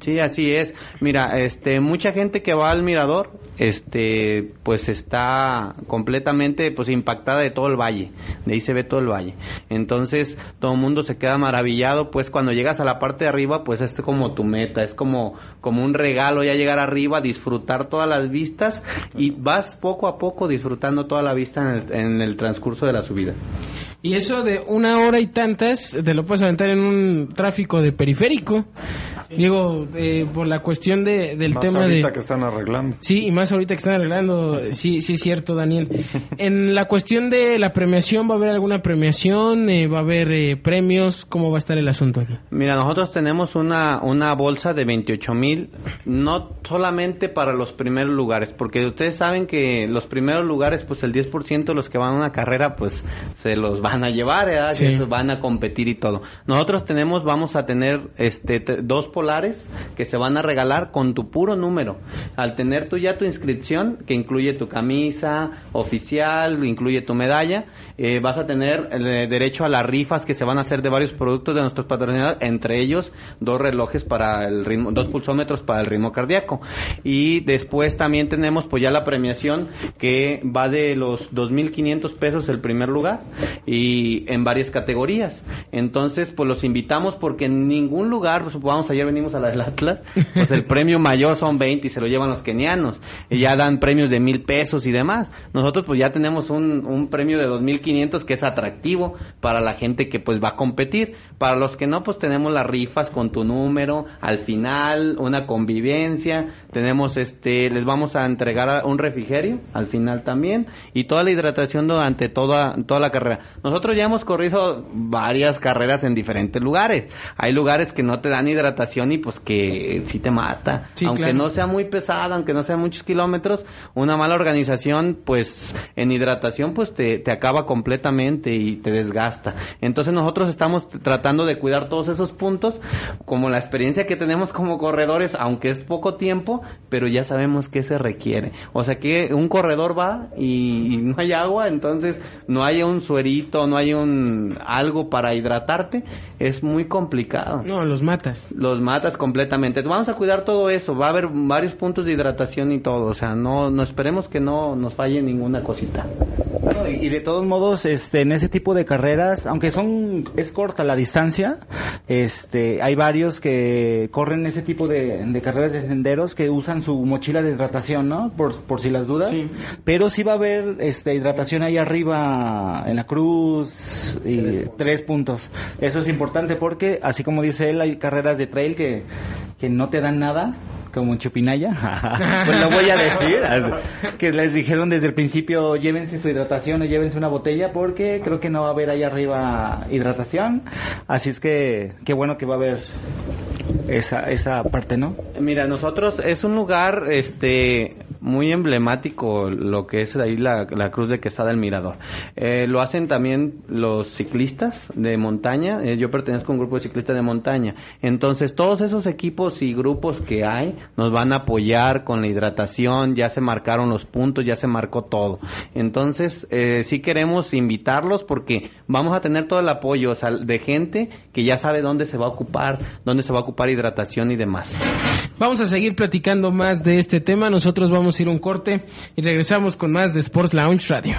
Sí, 0.00 0.18
así 0.18 0.52
es. 0.52 0.74
Mira, 1.00 1.38
este, 1.40 1.80
mucha 1.80 2.12
gente 2.12 2.42
que 2.42 2.54
va 2.54 2.70
al 2.70 2.82
mirador, 2.82 3.30
este, 3.58 4.52
pues 4.62 4.88
está 4.88 5.74
completamente, 5.86 6.70
pues 6.70 6.88
impactada 6.88 7.40
de 7.40 7.50
todo 7.50 7.68
el 7.68 7.76
valle. 7.76 8.10
De 8.46 8.54
ahí 8.54 8.60
se 8.60 8.72
ve 8.72 8.84
todo 8.84 9.00
el 9.00 9.06
valle. 9.06 9.34
Entonces, 9.68 10.36
todo 10.58 10.72
el 10.72 10.80
mundo 10.80 11.02
se 11.02 11.16
queda 11.16 11.38
maravillado, 11.38 12.10
pues 12.10 12.30
cuando 12.30 12.52
llegas 12.52 12.80
a 12.80 12.84
la 12.84 12.98
parte 12.98 13.24
de 13.24 13.28
arriba, 13.28 13.64
pues 13.64 13.80
es 13.80 13.94
como 14.00 14.32
tu 14.32 14.44
meta, 14.44 14.82
es 14.82 14.94
como, 14.94 15.34
como 15.60 15.84
un 15.84 15.94
regalo 15.94 16.42
ya 16.42 16.54
llegar 16.54 16.78
arriba, 16.78 17.20
disfrutar 17.20 17.88
todas 17.88 18.08
las 18.08 18.30
vistas 18.30 18.82
y 19.16 19.30
vas 19.30 19.76
poco 19.76 20.06
a 20.06 20.18
poco 20.18 20.48
disfrutando 20.48 21.06
toda 21.06 21.22
la 21.22 21.34
vista 21.34 21.78
en 21.90 22.20
el, 22.20 22.36
transcurso 22.36 22.86
de 22.86 22.92
la 22.92 23.02
subida. 23.02 23.34
Y 24.02 24.14
eso 24.14 24.42
de 24.42 24.60
una 24.66 24.98
hora 25.00 25.20
y 25.20 25.28
tantas, 25.28 25.96
te 26.04 26.14
lo 26.14 26.26
puedes 26.26 26.42
aventar 26.42 26.70
en 26.70 26.80
un 26.80 27.28
tráfico 27.28 27.80
de 27.80 27.92
periférico. 27.92 28.64
Digo, 29.36 29.61
eh, 29.94 30.26
por 30.32 30.46
la 30.46 30.60
cuestión 30.60 31.04
de, 31.04 31.36
del 31.36 31.54
Más 31.54 31.62
tema 31.64 31.82
ahorita 31.82 32.08
de... 32.08 32.12
que 32.12 32.18
están 32.20 32.42
arreglando. 32.42 32.96
Sí, 33.00 33.26
y 33.26 33.30
más 33.30 33.52
ahorita 33.52 33.74
que 33.74 33.78
están 33.78 33.94
arreglando, 33.94 34.60
sí, 34.72 35.00
sí 35.02 35.14
es 35.14 35.20
cierto, 35.20 35.54
Daniel. 35.54 36.04
En 36.38 36.74
la 36.74 36.86
cuestión 36.86 37.30
de 37.30 37.58
la 37.58 37.72
premiación, 37.72 38.28
¿va 38.28 38.34
a 38.34 38.36
haber 38.36 38.50
alguna 38.50 38.82
premiación? 38.82 39.68
Eh, 39.68 39.86
¿Va 39.88 39.98
a 39.98 40.02
haber 40.02 40.32
eh, 40.32 40.56
premios? 40.56 41.24
¿Cómo 41.26 41.50
va 41.50 41.56
a 41.56 41.58
estar 41.58 41.76
el 41.78 41.88
asunto 41.88 42.20
aquí? 42.20 42.34
Mira, 42.50 42.76
nosotros 42.76 43.12
tenemos 43.12 43.54
una, 43.54 44.00
una 44.02 44.34
bolsa 44.34 44.74
de 44.74 44.84
28 44.84 45.34
mil, 45.34 45.70
no 46.04 46.50
solamente 46.66 47.28
para 47.28 47.52
los 47.52 47.72
primeros 47.72 48.12
lugares, 48.12 48.52
porque 48.56 48.86
ustedes 48.86 49.16
saben 49.16 49.46
que 49.46 49.86
los 49.88 50.06
primeros 50.06 50.44
lugares, 50.44 50.84
pues 50.84 51.02
el 51.02 51.12
10% 51.12 51.64
de 51.64 51.74
los 51.74 51.88
que 51.88 51.98
van 51.98 52.14
a 52.14 52.16
una 52.16 52.32
carrera, 52.32 52.76
pues 52.76 53.04
se 53.36 53.56
los 53.56 53.80
van 53.80 54.04
a 54.04 54.10
llevar, 54.10 54.46
¿verdad? 54.46 54.72
Sí. 54.72 54.98
Van 55.08 55.30
a 55.30 55.40
competir 55.40 55.88
y 55.88 55.94
todo. 55.94 56.22
Nosotros 56.46 56.84
tenemos, 56.84 57.24
vamos 57.24 57.56
a 57.56 57.66
tener 57.66 58.00
este 58.16 58.60
te- 58.60 58.82
dos 58.82 59.06
polares 59.08 59.51
que 59.96 60.04
se 60.04 60.16
van 60.16 60.36
a 60.36 60.42
regalar 60.42 60.90
con 60.90 61.14
tu 61.14 61.30
puro 61.30 61.56
número. 61.56 61.98
Al 62.36 62.54
tener 62.54 62.88
tú 62.88 62.98
ya 62.98 63.18
tu 63.18 63.24
inscripción, 63.24 63.98
que 64.06 64.14
incluye 64.14 64.52
tu 64.54 64.68
camisa 64.68 65.50
oficial, 65.72 66.64
incluye 66.64 67.02
tu 67.02 67.14
medalla, 67.14 67.66
eh, 67.98 68.20
vas 68.20 68.38
a 68.38 68.46
tener 68.46 68.88
el 68.92 69.06
eh, 69.06 69.26
derecho 69.26 69.64
a 69.64 69.68
las 69.68 69.84
rifas 69.84 70.24
que 70.24 70.34
se 70.34 70.44
van 70.44 70.58
a 70.58 70.62
hacer 70.62 70.82
de 70.82 70.88
varios 70.88 71.12
productos 71.12 71.54
de 71.54 71.60
nuestros 71.60 71.86
patrocinadores, 71.86 72.38
entre 72.40 72.80
ellos 72.80 73.12
dos 73.40 73.60
relojes 73.60 74.04
para 74.04 74.46
el 74.46 74.64
ritmo, 74.64 74.92
dos 74.92 75.06
pulsómetros 75.06 75.62
para 75.62 75.80
el 75.80 75.86
ritmo 75.86 76.12
cardíaco. 76.12 76.60
Y 77.04 77.40
después 77.40 77.96
también 77.96 78.28
tenemos 78.28 78.64
pues 78.64 78.82
ya 78.82 78.90
la 78.90 79.04
premiación 79.04 79.68
que 79.98 80.42
va 80.44 80.68
de 80.68 80.96
los 80.96 81.30
2.500 81.32 82.14
pesos 82.14 82.48
el 82.48 82.60
primer 82.60 82.88
lugar 82.88 83.22
y 83.66 84.24
en 84.28 84.44
varias 84.44 84.70
categorías. 84.70 85.42
Entonces 85.70 86.32
pues 86.34 86.48
los 86.48 86.64
invitamos 86.64 87.14
porque 87.14 87.46
en 87.46 87.68
ningún 87.68 88.10
lugar, 88.10 88.42
pues, 88.42 88.60
vamos 88.60 88.90
ayer 88.90 89.06
venimos 89.06 89.34
a 89.34 89.40
del 89.50 89.60
Atlas, 89.60 90.02
pues 90.34 90.50
el 90.50 90.64
premio 90.64 90.98
mayor 90.98 91.36
son 91.36 91.58
20 91.58 91.86
y 91.86 91.90
se 91.90 92.00
lo 92.00 92.06
llevan 92.06 92.30
los 92.30 92.42
kenianos. 92.42 93.00
Y 93.30 93.38
ya 93.38 93.56
dan 93.56 93.80
premios 93.80 94.10
de 94.10 94.20
mil 94.20 94.42
pesos 94.42 94.86
y 94.86 94.92
demás. 94.92 95.30
Nosotros 95.52 95.84
pues 95.84 95.98
ya 95.98 96.12
tenemos 96.12 96.50
un, 96.50 96.86
un 96.86 97.08
premio 97.08 97.38
de 97.38 97.48
2.500 97.48 98.24
que 98.24 98.34
es 98.34 98.42
atractivo 98.42 99.14
para 99.40 99.60
la 99.60 99.72
gente 99.72 100.08
que 100.08 100.20
pues 100.20 100.42
va 100.42 100.50
a 100.50 100.56
competir. 100.56 101.14
Para 101.38 101.56
los 101.56 101.76
que 101.76 101.86
no, 101.86 102.02
pues 102.02 102.18
tenemos 102.18 102.52
las 102.52 102.66
rifas 102.66 103.10
con 103.10 103.32
tu 103.32 103.44
número, 103.44 104.06
al 104.20 104.38
final 104.38 105.16
una 105.18 105.46
convivencia, 105.46 106.48
tenemos 106.70 107.16
este, 107.16 107.70
les 107.70 107.84
vamos 107.84 108.16
a 108.16 108.26
entregar 108.26 108.84
un 108.84 108.98
refrigerio 108.98 109.60
al 109.72 109.86
final 109.86 110.22
también 110.22 110.66
y 110.94 111.04
toda 111.04 111.22
la 111.22 111.30
hidratación 111.30 111.88
durante 111.88 112.28
toda, 112.28 112.76
toda 112.86 113.00
la 113.00 113.10
carrera. 113.10 113.40
Nosotros 113.62 113.96
ya 113.96 114.04
hemos 114.04 114.24
corrido 114.24 114.86
varias 114.92 115.58
carreras 115.58 116.04
en 116.04 116.14
diferentes 116.14 116.62
lugares. 116.62 117.06
Hay 117.36 117.52
lugares 117.52 117.92
que 117.92 118.02
no 118.02 118.20
te 118.20 118.28
dan 118.28 118.48
hidratación 118.48 119.12
y 119.12 119.18
pues 119.18 119.31
que 119.40 120.02
sí 120.06 120.18
te 120.18 120.30
mata. 120.30 120.88
Sí, 120.94 121.04
aunque 121.06 121.22
claro. 121.24 121.38
no 121.38 121.50
sea 121.50 121.66
muy 121.66 121.84
pesada, 121.84 122.36
aunque 122.36 122.54
no 122.54 122.62
sea 122.62 122.76
muchos 122.76 123.02
kilómetros, 123.02 123.64
una 123.94 124.16
mala 124.16 124.34
organización, 124.34 125.18
pues 125.24 125.74
en 125.96 126.12
hidratación, 126.12 126.74
pues 126.74 126.94
te, 126.94 127.18
te 127.18 127.30
acaba 127.30 127.66
completamente 127.66 128.54
y 128.54 128.76
te 128.76 128.90
desgasta. 128.90 129.54
Entonces 129.80 130.12
nosotros 130.14 130.48
estamos 130.48 130.88
tratando 130.88 131.44
de 131.46 131.56
cuidar 131.58 131.88
todos 131.88 132.08
esos 132.08 132.32
puntos, 132.32 132.80
como 133.24 133.50
la 133.50 133.58
experiencia 133.58 134.06
que 134.06 134.16
tenemos 134.16 134.52
como 134.52 134.78
corredores, 134.78 135.34
aunque 135.38 135.70
es 135.70 135.78
poco 135.80 136.14
tiempo, 136.14 136.62
pero 136.88 137.06
ya 137.06 137.24
sabemos 137.24 137.68
qué 137.68 137.82
se 137.82 137.98
requiere. 137.98 138.52
O 138.72 138.84
sea 138.84 138.98
que 138.98 139.32
un 139.34 139.48
corredor 139.48 139.98
va 139.98 140.28
y, 140.36 140.94
y 140.94 140.96
no 140.98 141.14
hay 141.18 141.32
agua, 141.32 141.68
entonces 141.68 142.20
no 142.46 142.64
hay 142.64 142.82
un 142.82 143.00
suerito, 143.00 143.66
no 143.66 143.76
hay 143.76 143.94
un 143.94 144.58
algo 144.64 145.10
para 145.10 145.34
hidratarte, 145.34 146.04
es 146.38 146.62
muy 146.62 146.86
complicado 146.86 147.62
No, 147.64 147.84
los 147.84 148.02
matas. 148.02 148.52
los 148.52 148.80
matas 148.80 149.16
completamente. 149.22 149.82
Vamos 149.82 150.08
a 150.08 150.14
cuidar 150.14 150.44
todo 150.44 150.68
eso. 150.70 150.96
Va 150.96 151.06
a 151.06 151.10
haber 151.10 151.28
varios 151.30 151.74
puntos 151.74 152.04
de 152.04 152.12
hidratación 152.12 152.72
y 152.72 152.80
todo. 152.80 153.04
O 153.04 153.14
sea, 153.14 153.36
no, 153.36 153.70
no 153.70 153.84
esperemos 153.84 154.28
que 154.28 154.40
no 154.40 154.74
nos 154.74 154.94
falle 154.94 155.22
ninguna 155.22 155.62
cosita. 155.62 156.06
No, 156.62 156.88
y 156.88 157.02
y 157.02 157.08
de 157.08 157.20
todos 157.20 157.44
modos, 157.44 157.84
este, 157.84 158.20
en 158.20 158.30
ese 158.30 158.48
tipo 158.48 158.74
de 158.74 158.84
carreras, 158.84 159.46
aunque 159.46 159.72
son, 159.72 160.24
es 160.36 160.52
corta 160.52 160.84
la 160.84 160.94
distancia, 160.94 161.58
este, 162.06 162.80
hay 162.80 162.94
varios 162.94 163.40
que 163.40 164.08
corren 164.12 164.46
ese 164.46 164.62
tipo 164.62 164.86
de, 164.86 165.24
de 165.26 165.40
carreras 165.40 165.72
de 165.72 165.82
senderos 165.82 166.36
que 166.36 166.48
usan 166.48 166.80
su 166.84 167.04
mochila 167.04 167.42
de 167.42 167.50
hidratación, 167.50 168.08
¿no? 168.08 168.30
Por, 168.36 168.54
por 168.62 168.80
si 168.80 168.88
las 168.88 169.08
dudas. 169.08 169.30
Sí. 169.30 169.50
Pero 169.82 170.10
sí 170.10 170.22
va 170.22 170.32
a 170.32 170.34
haber, 170.36 170.76
este, 170.78 171.16
hidratación 171.16 171.64
ahí 171.64 171.76
arriba 171.76 172.84
en 172.86 172.94
la 172.94 173.04
cruz 173.04 174.16
y 174.24 174.66
tres 174.78 175.02
puntos. 175.02 175.48
Eso 175.80 175.98
es 175.98 176.08
importante 176.08 176.54
porque, 176.54 177.00
así 177.02 177.24
como 177.24 177.42
dice 177.42 177.70
él, 177.70 177.80
hay 177.80 177.96
carreras 177.96 178.38
de 178.38 178.46
trail 178.46 178.76
que, 178.76 179.02
que 179.62 179.70
no 179.70 179.90
te 179.90 180.00
dan 180.00 180.18
nada, 180.18 180.56
como 180.92 181.12
en 181.12 181.20
Chupinaya, 181.20 181.70
pues 182.46 182.60
lo 182.60 182.68
voy 182.68 182.90
a 182.90 182.96
decir, 182.96 183.38
que 184.18 184.32
les 184.32 184.52
dijeron 184.52 184.90
desde 184.90 185.06
el 185.06 185.14
principio 185.14 185.76
llévense 185.76 186.18
su 186.18 186.28
hidratación 186.28 186.82
o 186.82 186.84
llévense 186.84 187.16
una 187.16 187.28
botella 187.28 187.72
porque 187.72 188.20
creo 188.24 188.40
que 188.40 188.50
no 188.50 188.62
va 188.62 188.66
a 188.66 188.70
haber 188.72 188.90
ahí 188.90 189.04
arriba 189.04 189.86
hidratación, 189.88 190.62
así 191.06 191.30
es 191.30 191.38
que 191.38 191.92
qué 192.04 192.12
bueno 192.12 192.38
que 192.38 192.44
va 192.44 192.54
a 192.54 192.56
haber 192.56 192.80
esa, 193.86 194.28
esa 194.32 194.64
parte, 194.64 194.96
¿no? 194.96 195.14
Mira, 195.38 195.68
nosotros 195.68 196.18
es 196.18 196.42
un 196.42 196.56
lugar 196.56 197.04
este 197.08 197.94
muy 198.22 198.52
emblemático 198.52 199.50
lo 199.50 199.86
que 199.86 200.00
es 200.02 200.16
ahí 200.16 200.36
la, 200.36 200.66
la 200.70 200.90
Cruz 200.90 201.10
de 201.10 201.20
Quesada 201.20 201.48
del 201.48 201.58
Mirador. 201.58 201.96
Eh, 202.36 202.66
lo 202.68 202.80
hacen 202.80 203.08
también 203.08 203.62
los 203.68 204.08
ciclistas 204.08 204.90
de 204.94 205.16
montaña. 205.16 205.82
eh, 205.84 205.96
yo 205.98 206.10
pertenezco 206.10 206.52
a 206.52 206.54
un 206.54 206.60
grupo 206.60 206.76
de 206.76 206.82
ciclistas 206.82 207.16
de 207.16 207.22
montaña. 207.22 207.74
Entonces, 208.00 208.54
todos 208.54 208.80
esos 208.80 209.06
equipos 209.06 209.60
y 209.60 209.74
grupos 209.74 210.20
que 210.20 210.44
hay 210.44 210.76
nos 210.96 211.10
van 211.10 211.32
a 211.32 211.36
apoyar 211.36 212.04
con 212.04 212.20
la 212.20 212.28
hidratación. 212.28 213.16
Ya 213.16 213.28
se 213.28 213.40
marcaron 213.40 213.90
los 213.90 214.04
puntos, 214.04 214.44
ya 214.44 214.56
se 214.56 214.68
marcó 214.68 215.04
todo. 215.04 215.40
Entonces, 215.74 216.46
eh, 216.50 216.84
sí 216.86 217.00
queremos 217.00 217.52
invitarlos 217.52 218.22
porque 218.22 218.70
vamos 218.86 219.14
a 219.14 219.20
tener 219.20 219.48
todo 219.48 219.60
el 219.60 219.68
apoyo 219.68 220.12
o 220.12 220.30
de 220.30 220.58
gente 220.60 221.10
que 221.32 221.42
ya 221.42 221.58
sabe 221.58 221.82
dónde 221.82 222.06
se 222.06 222.16
va 222.16 222.26
a 222.26 222.28
ocupar, 222.28 222.78
dónde 223.04 223.22
se 223.22 223.32
va 223.32 223.40
a 223.40 223.42
ocupar 223.42 223.68
hidratación 223.68 224.30
y 224.30 224.36
demás. 224.36 224.78
Vamos 225.38 225.60
a 225.60 225.66
seguir 225.66 225.96
platicando 225.96 226.52
más 226.52 226.84
de 226.84 227.00
este 227.00 227.20
tema. 227.20 227.50
Nosotros 227.50 227.90
vamos 227.90 228.11
a 228.18 228.22
ir 228.22 228.28
un 228.28 228.38
corte 228.38 228.84
y 229.16 229.22
regresamos 229.22 229.76
con 229.76 229.92
más 229.92 230.14
de 230.14 230.20
Sports 230.20 230.54
Lounge 230.54 230.88
Radio. 230.88 231.16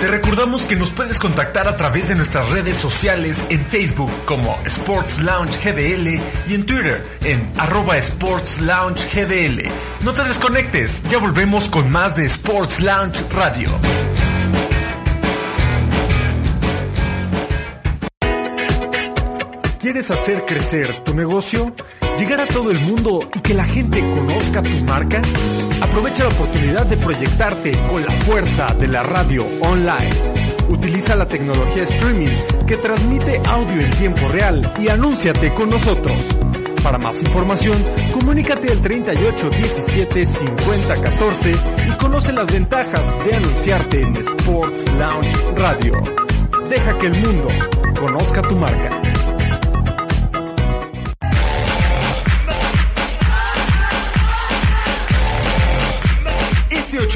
Te 0.00 0.12
recordamos 0.12 0.66
que 0.66 0.76
nos 0.76 0.90
puedes 0.90 1.18
contactar 1.18 1.66
a 1.66 1.76
través 1.76 2.08
de 2.08 2.14
nuestras 2.14 2.48
redes 2.50 2.76
sociales 2.76 3.44
en 3.48 3.66
Facebook 3.66 4.10
como 4.24 4.56
Sports 4.64 5.18
Lounge 5.20 5.58
GDL 5.58 6.20
y 6.48 6.54
en 6.54 6.64
Twitter 6.64 7.04
en 7.24 7.50
arroba 7.56 7.98
Sports 7.98 8.60
Lounge 8.60 9.04
GDL. 9.12 9.68
No 10.04 10.12
te 10.12 10.22
desconectes, 10.22 11.02
ya 11.10 11.18
volvemos 11.18 11.68
con 11.68 11.90
más 11.90 12.14
de 12.14 12.26
Sports 12.26 12.80
Lounge 12.80 13.24
Radio. 13.32 13.80
¿Quieres 19.80 20.10
hacer 20.10 20.44
crecer 20.46 21.04
tu 21.04 21.14
negocio? 21.14 21.74
¿Llegar 22.18 22.40
a 22.40 22.46
todo 22.46 22.70
el 22.70 22.80
mundo 22.80 23.20
y 23.34 23.40
que 23.40 23.52
la 23.52 23.64
gente 23.64 24.00
conozca 24.00 24.62
tu 24.62 24.84
marca? 24.86 25.20
Aprovecha 25.82 26.24
la 26.24 26.30
oportunidad 26.30 26.86
de 26.86 26.96
proyectarte 26.96 27.72
con 27.90 28.04
la 28.04 28.10
fuerza 28.10 28.74
de 28.80 28.88
la 28.88 29.02
radio 29.02 29.44
online. 29.60 30.10
Utiliza 30.70 31.14
la 31.14 31.28
tecnología 31.28 31.82
streaming 31.82 32.34
que 32.66 32.76
transmite 32.78 33.40
audio 33.44 33.82
en 33.82 33.90
tiempo 33.92 34.28
real 34.28 34.72
y 34.78 34.88
anúnciate 34.88 35.52
con 35.52 35.68
nosotros. 35.68 36.16
Para 36.82 36.98
más 36.98 37.20
información, 37.20 37.76
comunícate 38.12 38.72
al 38.72 38.80
38 38.80 39.50
17 39.50 40.24
50 40.24 41.02
14 41.02 41.54
y 41.86 41.96
conoce 41.98 42.32
las 42.32 42.46
ventajas 42.46 43.12
de 43.26 43.34
anunciarte 43.34 44.00
en 44.00 44.16
Sports 44.16 44.84
Lounge 44.98 45.36
Radio. 45.56 46.02
Deja 46.70 46.96
que 46.98 47.06
el 47.08 47.14
mundo 47.14 47.48
conozca 48.00 48.40
tu 48.40 48.56
marca. 48.56 49.15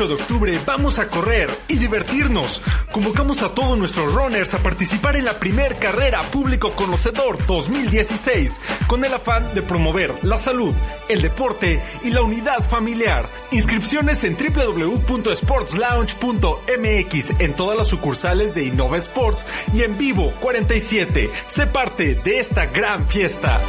8 0.01 0.09
de 0.09 0.15
octubre 0.15 0.59
vamos 0.65 0.99
a 0.99 1.09
correr 1.09 1.51
y 1.69 1.77
divertirnos. 1.77 2.63
Convocamos 2.91 3.43
a 3.43 3.53
todos 3.53 3.77
nuestros 3.77 4.15
runners 4.15 4.55
a 4.55 4.63
participar 4.63 5.17
en 5.17 5.27
la 5.27 5.39
primer 5.39 5.79
carrera 5.79 6.23
público 6.23 6.73
conocedor 6.73 7.37
2016 7.47 8.59
con 8.87 9.05
el 9.05 9.13
afán 9.13 9.55
de 9.55 9.61
promover 9.61 10.15
la 10.23 10.39
salud, 10.39 10.73
el 11.11 11.21
deporte 11.21 11.83
y 12.03 12.13
la 12.13 12.23
unidad 12.23 12.67
familiar. 12.67 13.29
Inscripciones 13.51 14.25
en 14.25 14.39
www.sportslounge.mx 14.39 17.31
en 17.39 17.53
todas 17.53 17.77
las 17.77 17.89
sucursales 17.89 18.55
de 18.55 18.65
Innova 18.65 18.97
Sports 18.97 19.45
y 19.75 19.83
en 19.83 19.99
vivo 19.99 20.33
47. 20.41 21.31
Sé 21.47 21.67
parte 21.67 22.15
de 22.15 22.41
esta 22.41 22.65
gran 22.65 23.07
fiesta. 23.07 23.61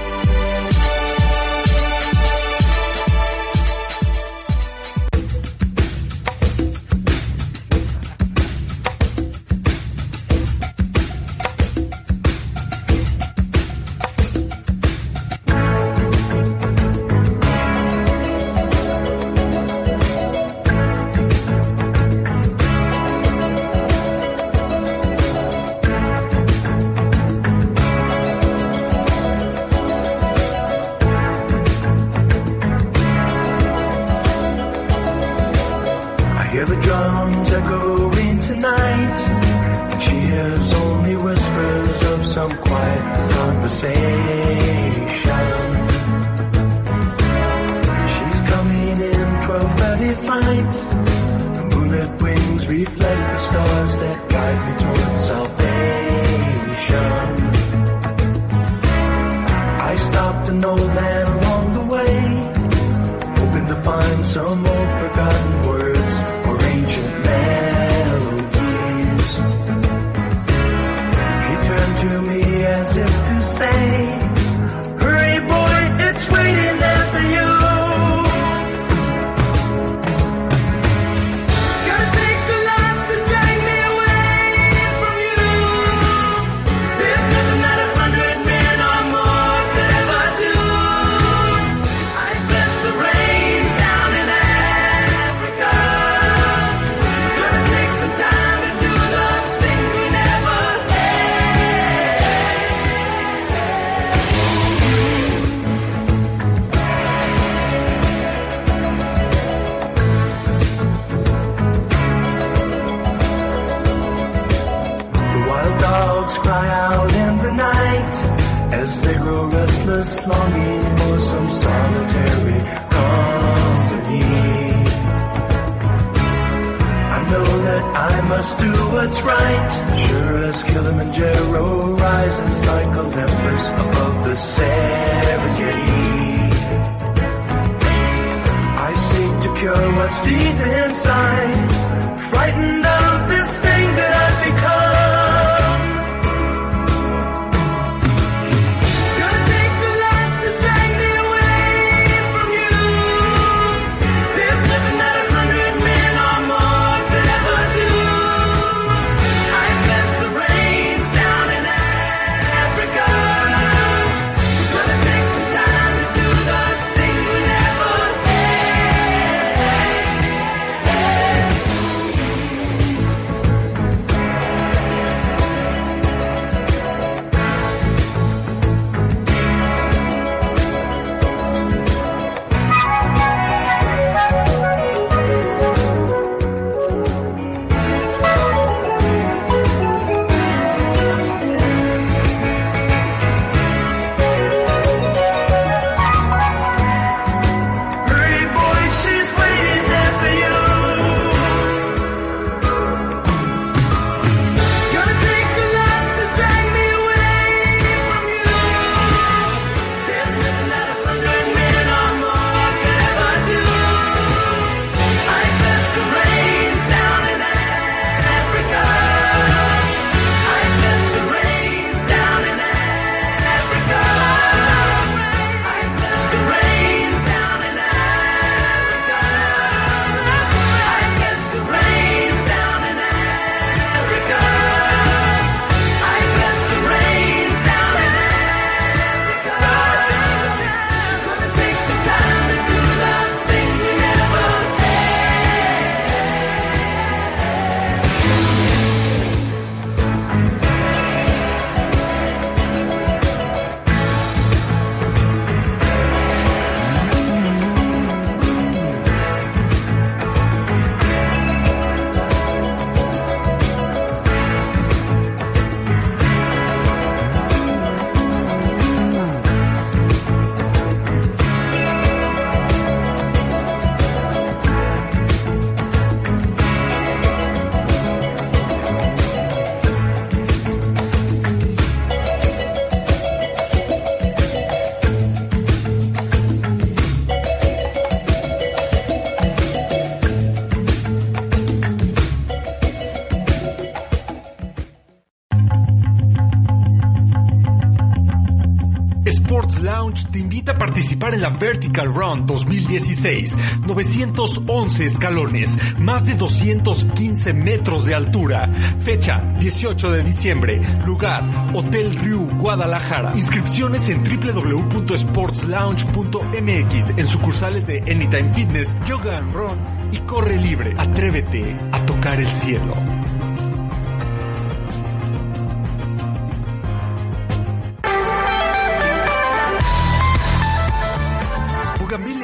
Lounge 299.51 300.31
te 300.31 300.39
invita 300.39 300.71
a 300.71 300.77
participar 300.77 301.33
en 301.33 301.41
la 301.41 301.49
Vertical 301.49 302.13
Run 302.13 302.45
2016. 302.45 303.57
911 303.85 305.05
escalones, 305.05 305.77
más 305.99 306.25
de 306.25 306.35
215 306.35 307.53
metros 307.53 308.05
de 308.05 308.15
altura. 308.15 308.71
Fecha 309.03 309.43
18 309.59 310.11
de 310.11 310.23
diciembre. 310.23 310.79
Lugar 311.05 311.69
Hotel 311.73 312.17
Riu, 312.17 312.49
Guadalajara. 312.59 313.33
Inscripciones 313.35 314.07
en 314.07 314.23
www.sportslounge.mx 314.23 317.17
en 317.17 317.27
sucursales 317.27 317.85
de 317.85 317.99
Anytime 318.09 318.53
Fitness, 318.53 318.95
Yoga 319.05 319.37
and 319.37 319.53
Run 319.53 319.77
y 320.13 320.19
Corre 320.19 320.55
Libre. 320.55 320.95
Atrévete 320.97 321.75
a 321.91 321.99
tocar 322.05 322.39
el 322.39 322.53
cielo. 322.53 322.93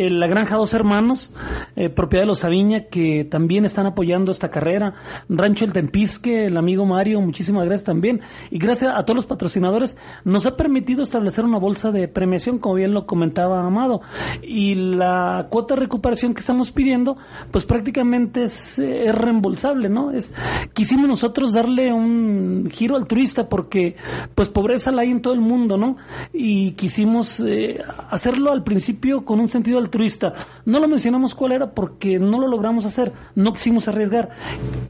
la 0.09 0.25
Granja 0.25 0.55
Dos 0.55 0.73
Hermanos, 0.73 1.31
eh, 1.75 1.89
propiedad 1.89 2.23
de 2.23 2.27
los 2.27 2.39
Sabiña, 2.39 2.85
que 2.85 3.25
también 3.25 3.63
están 3.63 3.85
apoyando 3.85 4.31
esta 4.31 4.49
carrera, 4.49 4.95
Rancho 5.29 5.65
El 5.65 5.73
Tempisque, 5.73 6.47
el 6.47 6.57
amigo 6.57 6.87
Mario, 6.87 7.21
muchísimas 7.21 7.65
gracias 7.65 7.85
también, 7.85 8.21
y 8.49 8.57
gracias 8.57 8.91
a 8.95 9.05
todos 9.05 9.18
los 9.19 9.25
patrocinadores, 9.25 9.97
nos 10.23 10.45
ha 10.45 10.55
permitido 10.55 11.03
establecer 11.03 11.43
una 11.43 11.57
bolsa 11.57 11.91
de 11.91 12.07
premiación, 12.07 12.57
como 12.57 12.75
bien 12.75 12.93
lo 12.93 13.05
comentaba 13.05 13.65
Amado, 13.65 14.01
y 14.41 14.75
la 14.75 15.47
cuota 15.49 15.75
de 15.75 15.81
recuperación 15.81 16.33
que 16.33 16.39
estamos 16.39 16.71
pidiendo, 16.71 17.17
pues 17.51 17.65
prácticamente 17.65 18.43
es, 18.43 18.79
reembolsable, 18.79 19.89
¿no? 19.89 20.11
Es, 20.11 20.33
quisimos 20.73 21.07
nosotros 21.07 21.53
darle 21.53 21.91
un 21.91 22.69
giro 22.71 22.95
altruista 22.95 23.49
porque, 23.49 23.95
pues 24.35 24.49
pobreza 24.49 24.91
la 24.91 25.01
hay 25.01 25.11
en 25.11 25.21
todo 25.21 25.33
el 25.33 25.41
mundo, 25.41 25.77
¿no? 25.77 25.97
Y 26.33 26.71
quisimos 26.71 27.41
eh, 27.41 27.81
hacerlo 28.09 28.51
al 28.51 28.63
principio 28.63 29.25
con 29.25 29.39
un 29.39 29.49
sentido 29.49 29.79
altruista. 29.79 30.33
No 30.65 30.79
lo 30.79 30.87
mencionamos 30.87 31.35
cuál 31.35 31.51
era 31.51 31.71
porque 31.71 32.19
no 32.19 32.39
lo 32.39 32.47
logramos 32.47 32.85
hacer, 32.85 33.11
no 33.35 33.53
quisimos 33.53 33.87
arriesgar. 33.87 34.29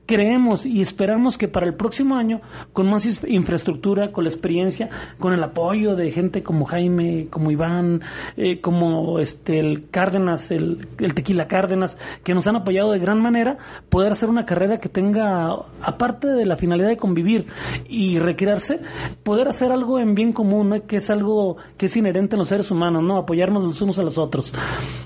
Creemos 0.05 0.65
y 0.65 0.81
esperamos 0.81 1.37
que 1.37 1.47
para 1.47 1.65
el 1.65 1.73
próximo 1.73 2.15
año, 2.15 2.41
con 2.73 2.89
más 2.89 3.23
infraestructura, 3.27 4.11
la 4.21 4.29
experiencia, 4.29 4.89
con 5.19 5.33
el 5.33 5.43
apoyo 5.43 5.95
de 5.95 6.11
gente 6.11 6.43
como 6.43 6.65
Jaime, 6.65 7.27
como 7.29 7.51
Iván, 7.51 8.01
eh, 8.37 8.61
como 8.61 9.19
este 9.19 9.59
el 9.59 9.89
Cárdenas, 9.89 10.51
el, 10.51 10.87
el 10.99 11.13
Tequila 11.13 11.47
Cárdenas, 11.47 11.97
que 12.23 12.33
nos 12.33 12.47
han 12.47 12.55
apoyado 12.55 12.91
de 12.91 12.99
gran 12.99 13.21
manera, 13.21 13.57
poder 13.89 14.11
hacer 14.11 14.29
una 14.29 14.45
carrera 14.45 14.79
que 14.79 14.89
tenga, 14.89 15.49
aparte 15.81 16.27
de 16.27 16.45
la 16.45 16.57
finalidad 16.57 16.89
de 16.89 16.97
convivir 16.97 17.47
y 17.87 18.19
recrearse, 18.19 18.79
poder 19.23 19.47
hacer 19.47 19.71
algo 19.71 19.99
en 19.99 20.15
bien 20.15 20.33
común, 20.33 20.69
¿no? 20.69 20.85
que 20.85 20.97
es 20.97 21.09
algo 21.09 21.57
que 21.77 21.87
es 21.87 21.95
inherente 21.97 22.35
en 22.35 22.39
los 22.39 22.47
seres 22.47 22.71
humanos, 22.71 23.03
¿no? 23.03 23.17
Apoyarnos 23.17 23.63
los 23.63 23.81
unos 23.81 23.99
a 23.99 24.03
los 24.03 24.17
otros. 24.17 24.53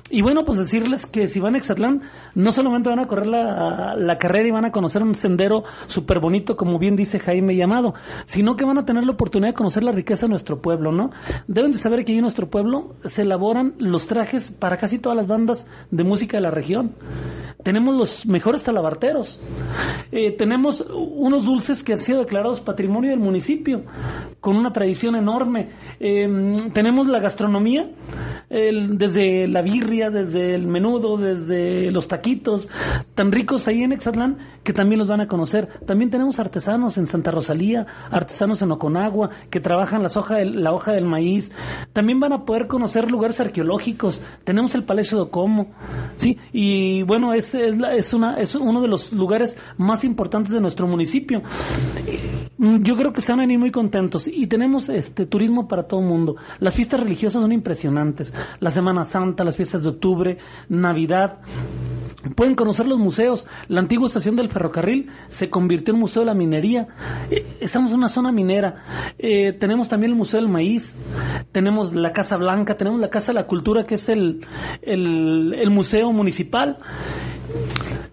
Y 0.09 0.21
bueno, 0.21 0.45
pues 0.45 0.57
decirles 0.59 1.05
que 1.05 1.27
si 1.27 1.39
van 1.39 1.55
a 1.55 1.57
Exatlán, 1.57 2.03
no 2.35 2.51
solamente 2.51 2.89
van 2.89 2.99
a 2.99 3.07
correr 3.07 3.27
la, 3.27 3.95
la 3.97 4.17
carrera 4.17 4.47
y 4.47 4.51
van 4.51 4.65
a 4.65 4.71
conocer 4.71 5.01
un 5.01 5.15
sendero 5.15 5.63
súper 5.87 6.19
bonito, 6.19 6.55
como 6.55 6.79
bien 6.79 6.95
dice 6.95 7.19
Jaime 7.19 7.55
Llamado, 7.55 7.93
sino 8.25 8.55
que 8.55 8.65
van 8.65 8.77
a 8.77 8.85
tener 8.85 9.02
la 9.05 9.11
oportunidad 9.11 9.49
de 9.49 9.55
conocer 9.55 9.83
la 9.83 9.91
riqueza 9.91 10.25
de 10.25 10.31
nuestro 10.31 10.61
pueblo, 10.61 10.91
¿no? 10.91 11.11
Deben 11.47 11.71
de 11.71 11.77
saber 11.77 12.05
que 12.05 12.11
ahí 12.11 12.17
en 12.17 12.23
nuestro 12.23 12.49
pueblo 12.49 12.95
se 13.05 13.23
elaboran 13.23 13.73
los 13.77 14.07
trajes 14.07 14.51
para 14.51 14.77
casi 14.77 14.99
todas 14.99 15.15
las 15.15 15.27
bandas 15.27 15.67
de 15.91 16.03
música 16.03 16.37
de 16.37 16.41
la 16.41 16.51
región. 16.51 16.91
Tenemos 17.63 17.95
los 17.95 18.25
mejores 18.25 18.63
talabarteros. 18.63 19.39
Eh, 20.11 20.31
tenemos 20.31 20.85
unos 20.91 21.45
dulces 21.45 21.81
que 21.81 21.93
han 21.93 21.97
sido 21.97 22.19
declarados 22.19 22.59
patrimonio 22.59 23.11
del 23.11 23.19
municipio, 23.19 23.83
con 24.41 24.57
una 24.57 24.73
tradición 24.73 25.15
enorme. 25.15 25.69
Eh, 25.99 26.55
tenemos 26.73 27.07
la 27.07 27.19
gastronomía, 27.19 27.89
desde 28.49 29.47
la 29.47 29.61
birria, 29.63 30.11
desde 30.11 30.53
el 30.53 30.67
menudo, 30.67 31.17
desde 31.17 31.89
los 31.91 32.07
taquitos, 32.07 32.69
tan 33.15 33.31
ricos 33.31 33.67
ahí 33.67 33.81
en 33.81 33.93
Exatlán 33.93 34.37
que 34.63 34.73
también 34.73 34.99
los 34.99 35.07
van 35.07 35.21
a 35.21 35.27
conocer. 35.27 35.67
También 35.85 36.09
tenemos 36.09 36.39
artesanos 36.39 36.97
en 36.97 37.07
Santa 37.07 37.31
Rosalía, 37.31 37.85
artesanos 38.09 38.61
en 38.61 38.69
Oconagua, 38.83 39.29
que 39.49 39.59
trabajan 39.61 40.03
las 40.03 40.17
hoja 40.17 40.35
del- 40.35 40.61
la 40.63 40.73
hoja 40.73 40.91
del 40.91 41.05
maíz. 41.05 41.51
También 41.93 42.19
van 42.19 42.33
a 42.33 42.43
poder 42.45 42.67
conocer 42.67 43.09
lugares 43.09 43.39
arqueológicos. 43.39 44.21
Tenemos 44.43 44.75
el 44.75 44.83
Palacio 44.83 45.23
de 45.23 45.31
Como, 45.31 45.67
¿sí? 46.17 46.37
Y 46.51 47.03
bueno, 47.03 47.33
es, 47.33 47.55
es, 47.55 48.13
una, 48.13 48.37
es 48.39 48.55
uno 48.55 48.81
de 48.81 48.87
los 48.89 49.13
lugares 49.13 49.57
más 49.77 50.03
importantes 50.03 50.53
de 50.53 50.59
nuestro 50.59 50.85
municipio. 50.87 51.41
Yo 52.57 52.95
creo 52.97 53.13
que 53.13 53.21
se 53.21 53.31
van 53.31 53.39
a 53.39 53.43
venir 53.43 53.59
muy 53.59 53.71
contentos 53.71 54.27
y 54.27 54.47
tenemos 54.47 54.89
este 54.89 55.25
turismo 55.25 55.67
para 55.67 55.83
todo 55.83 55.99
el 56.01 56.05
mundo. 56.07 56.35
Las 56.59 56.75
fiestas 56.75 56.99
religiosas 56.99 57.41
son 57.41 57.51
impresionantes. 57.51 58.33
La 58.59 58.71
Semana 58.71 59.05
Santa, 59.05 59.43
las 59.43 59.55
fiestas 59.55 59.83
de 59.83 59.89
octubre, 59.89 60.37
Navidad. 60.69 61.39
Pueden 62.35 62.55
conocer 62.55 62.85
los 62.85 62.99
museos. 62.99 63.47
La 63.67 63.81
antigua 63.81 64.07
estación 64.07 64.35
del 64.35 64.49
ferrocarril 64.49 65.09
se 65.27 65.49
convirtió 65.49 65.93
en 65.93 65.99
Museo 65.99 66.21
de 66.21 66.27
la 66.27 66.33
Minería. 66.33 66.87
Eh, 67.29 67.57
Estamos 67.59 67.91
en 67.91 67.97
una 67.97 68.09
zona 68.09 68.31
minera. 68.31 69.13
Eh, 69.17 69.53
tenemos 69.53 69.89
también 69.89 70.11
el 70.11 70.17
Museo 70.17 70.39
del 70.39 70.49
Maíz. 70.49 70.97
Tenemos 71.51 71.93
la 71.93 72.13
Casa 72.13 72.37
Blanca. 72.37 72.77
Tenemos 72.77 72.99
la 72.99 73.09
Casa 73.09 73.27
de 73.27 73.35
la 73.35 73.47
Cultura, 73.47 73.85
que 73.85 73.95
es 73.95 74.07
el, 74.09 74.45
el, 74.81 75.69
museo 75.69 76.11
municipal. 76.11 76.77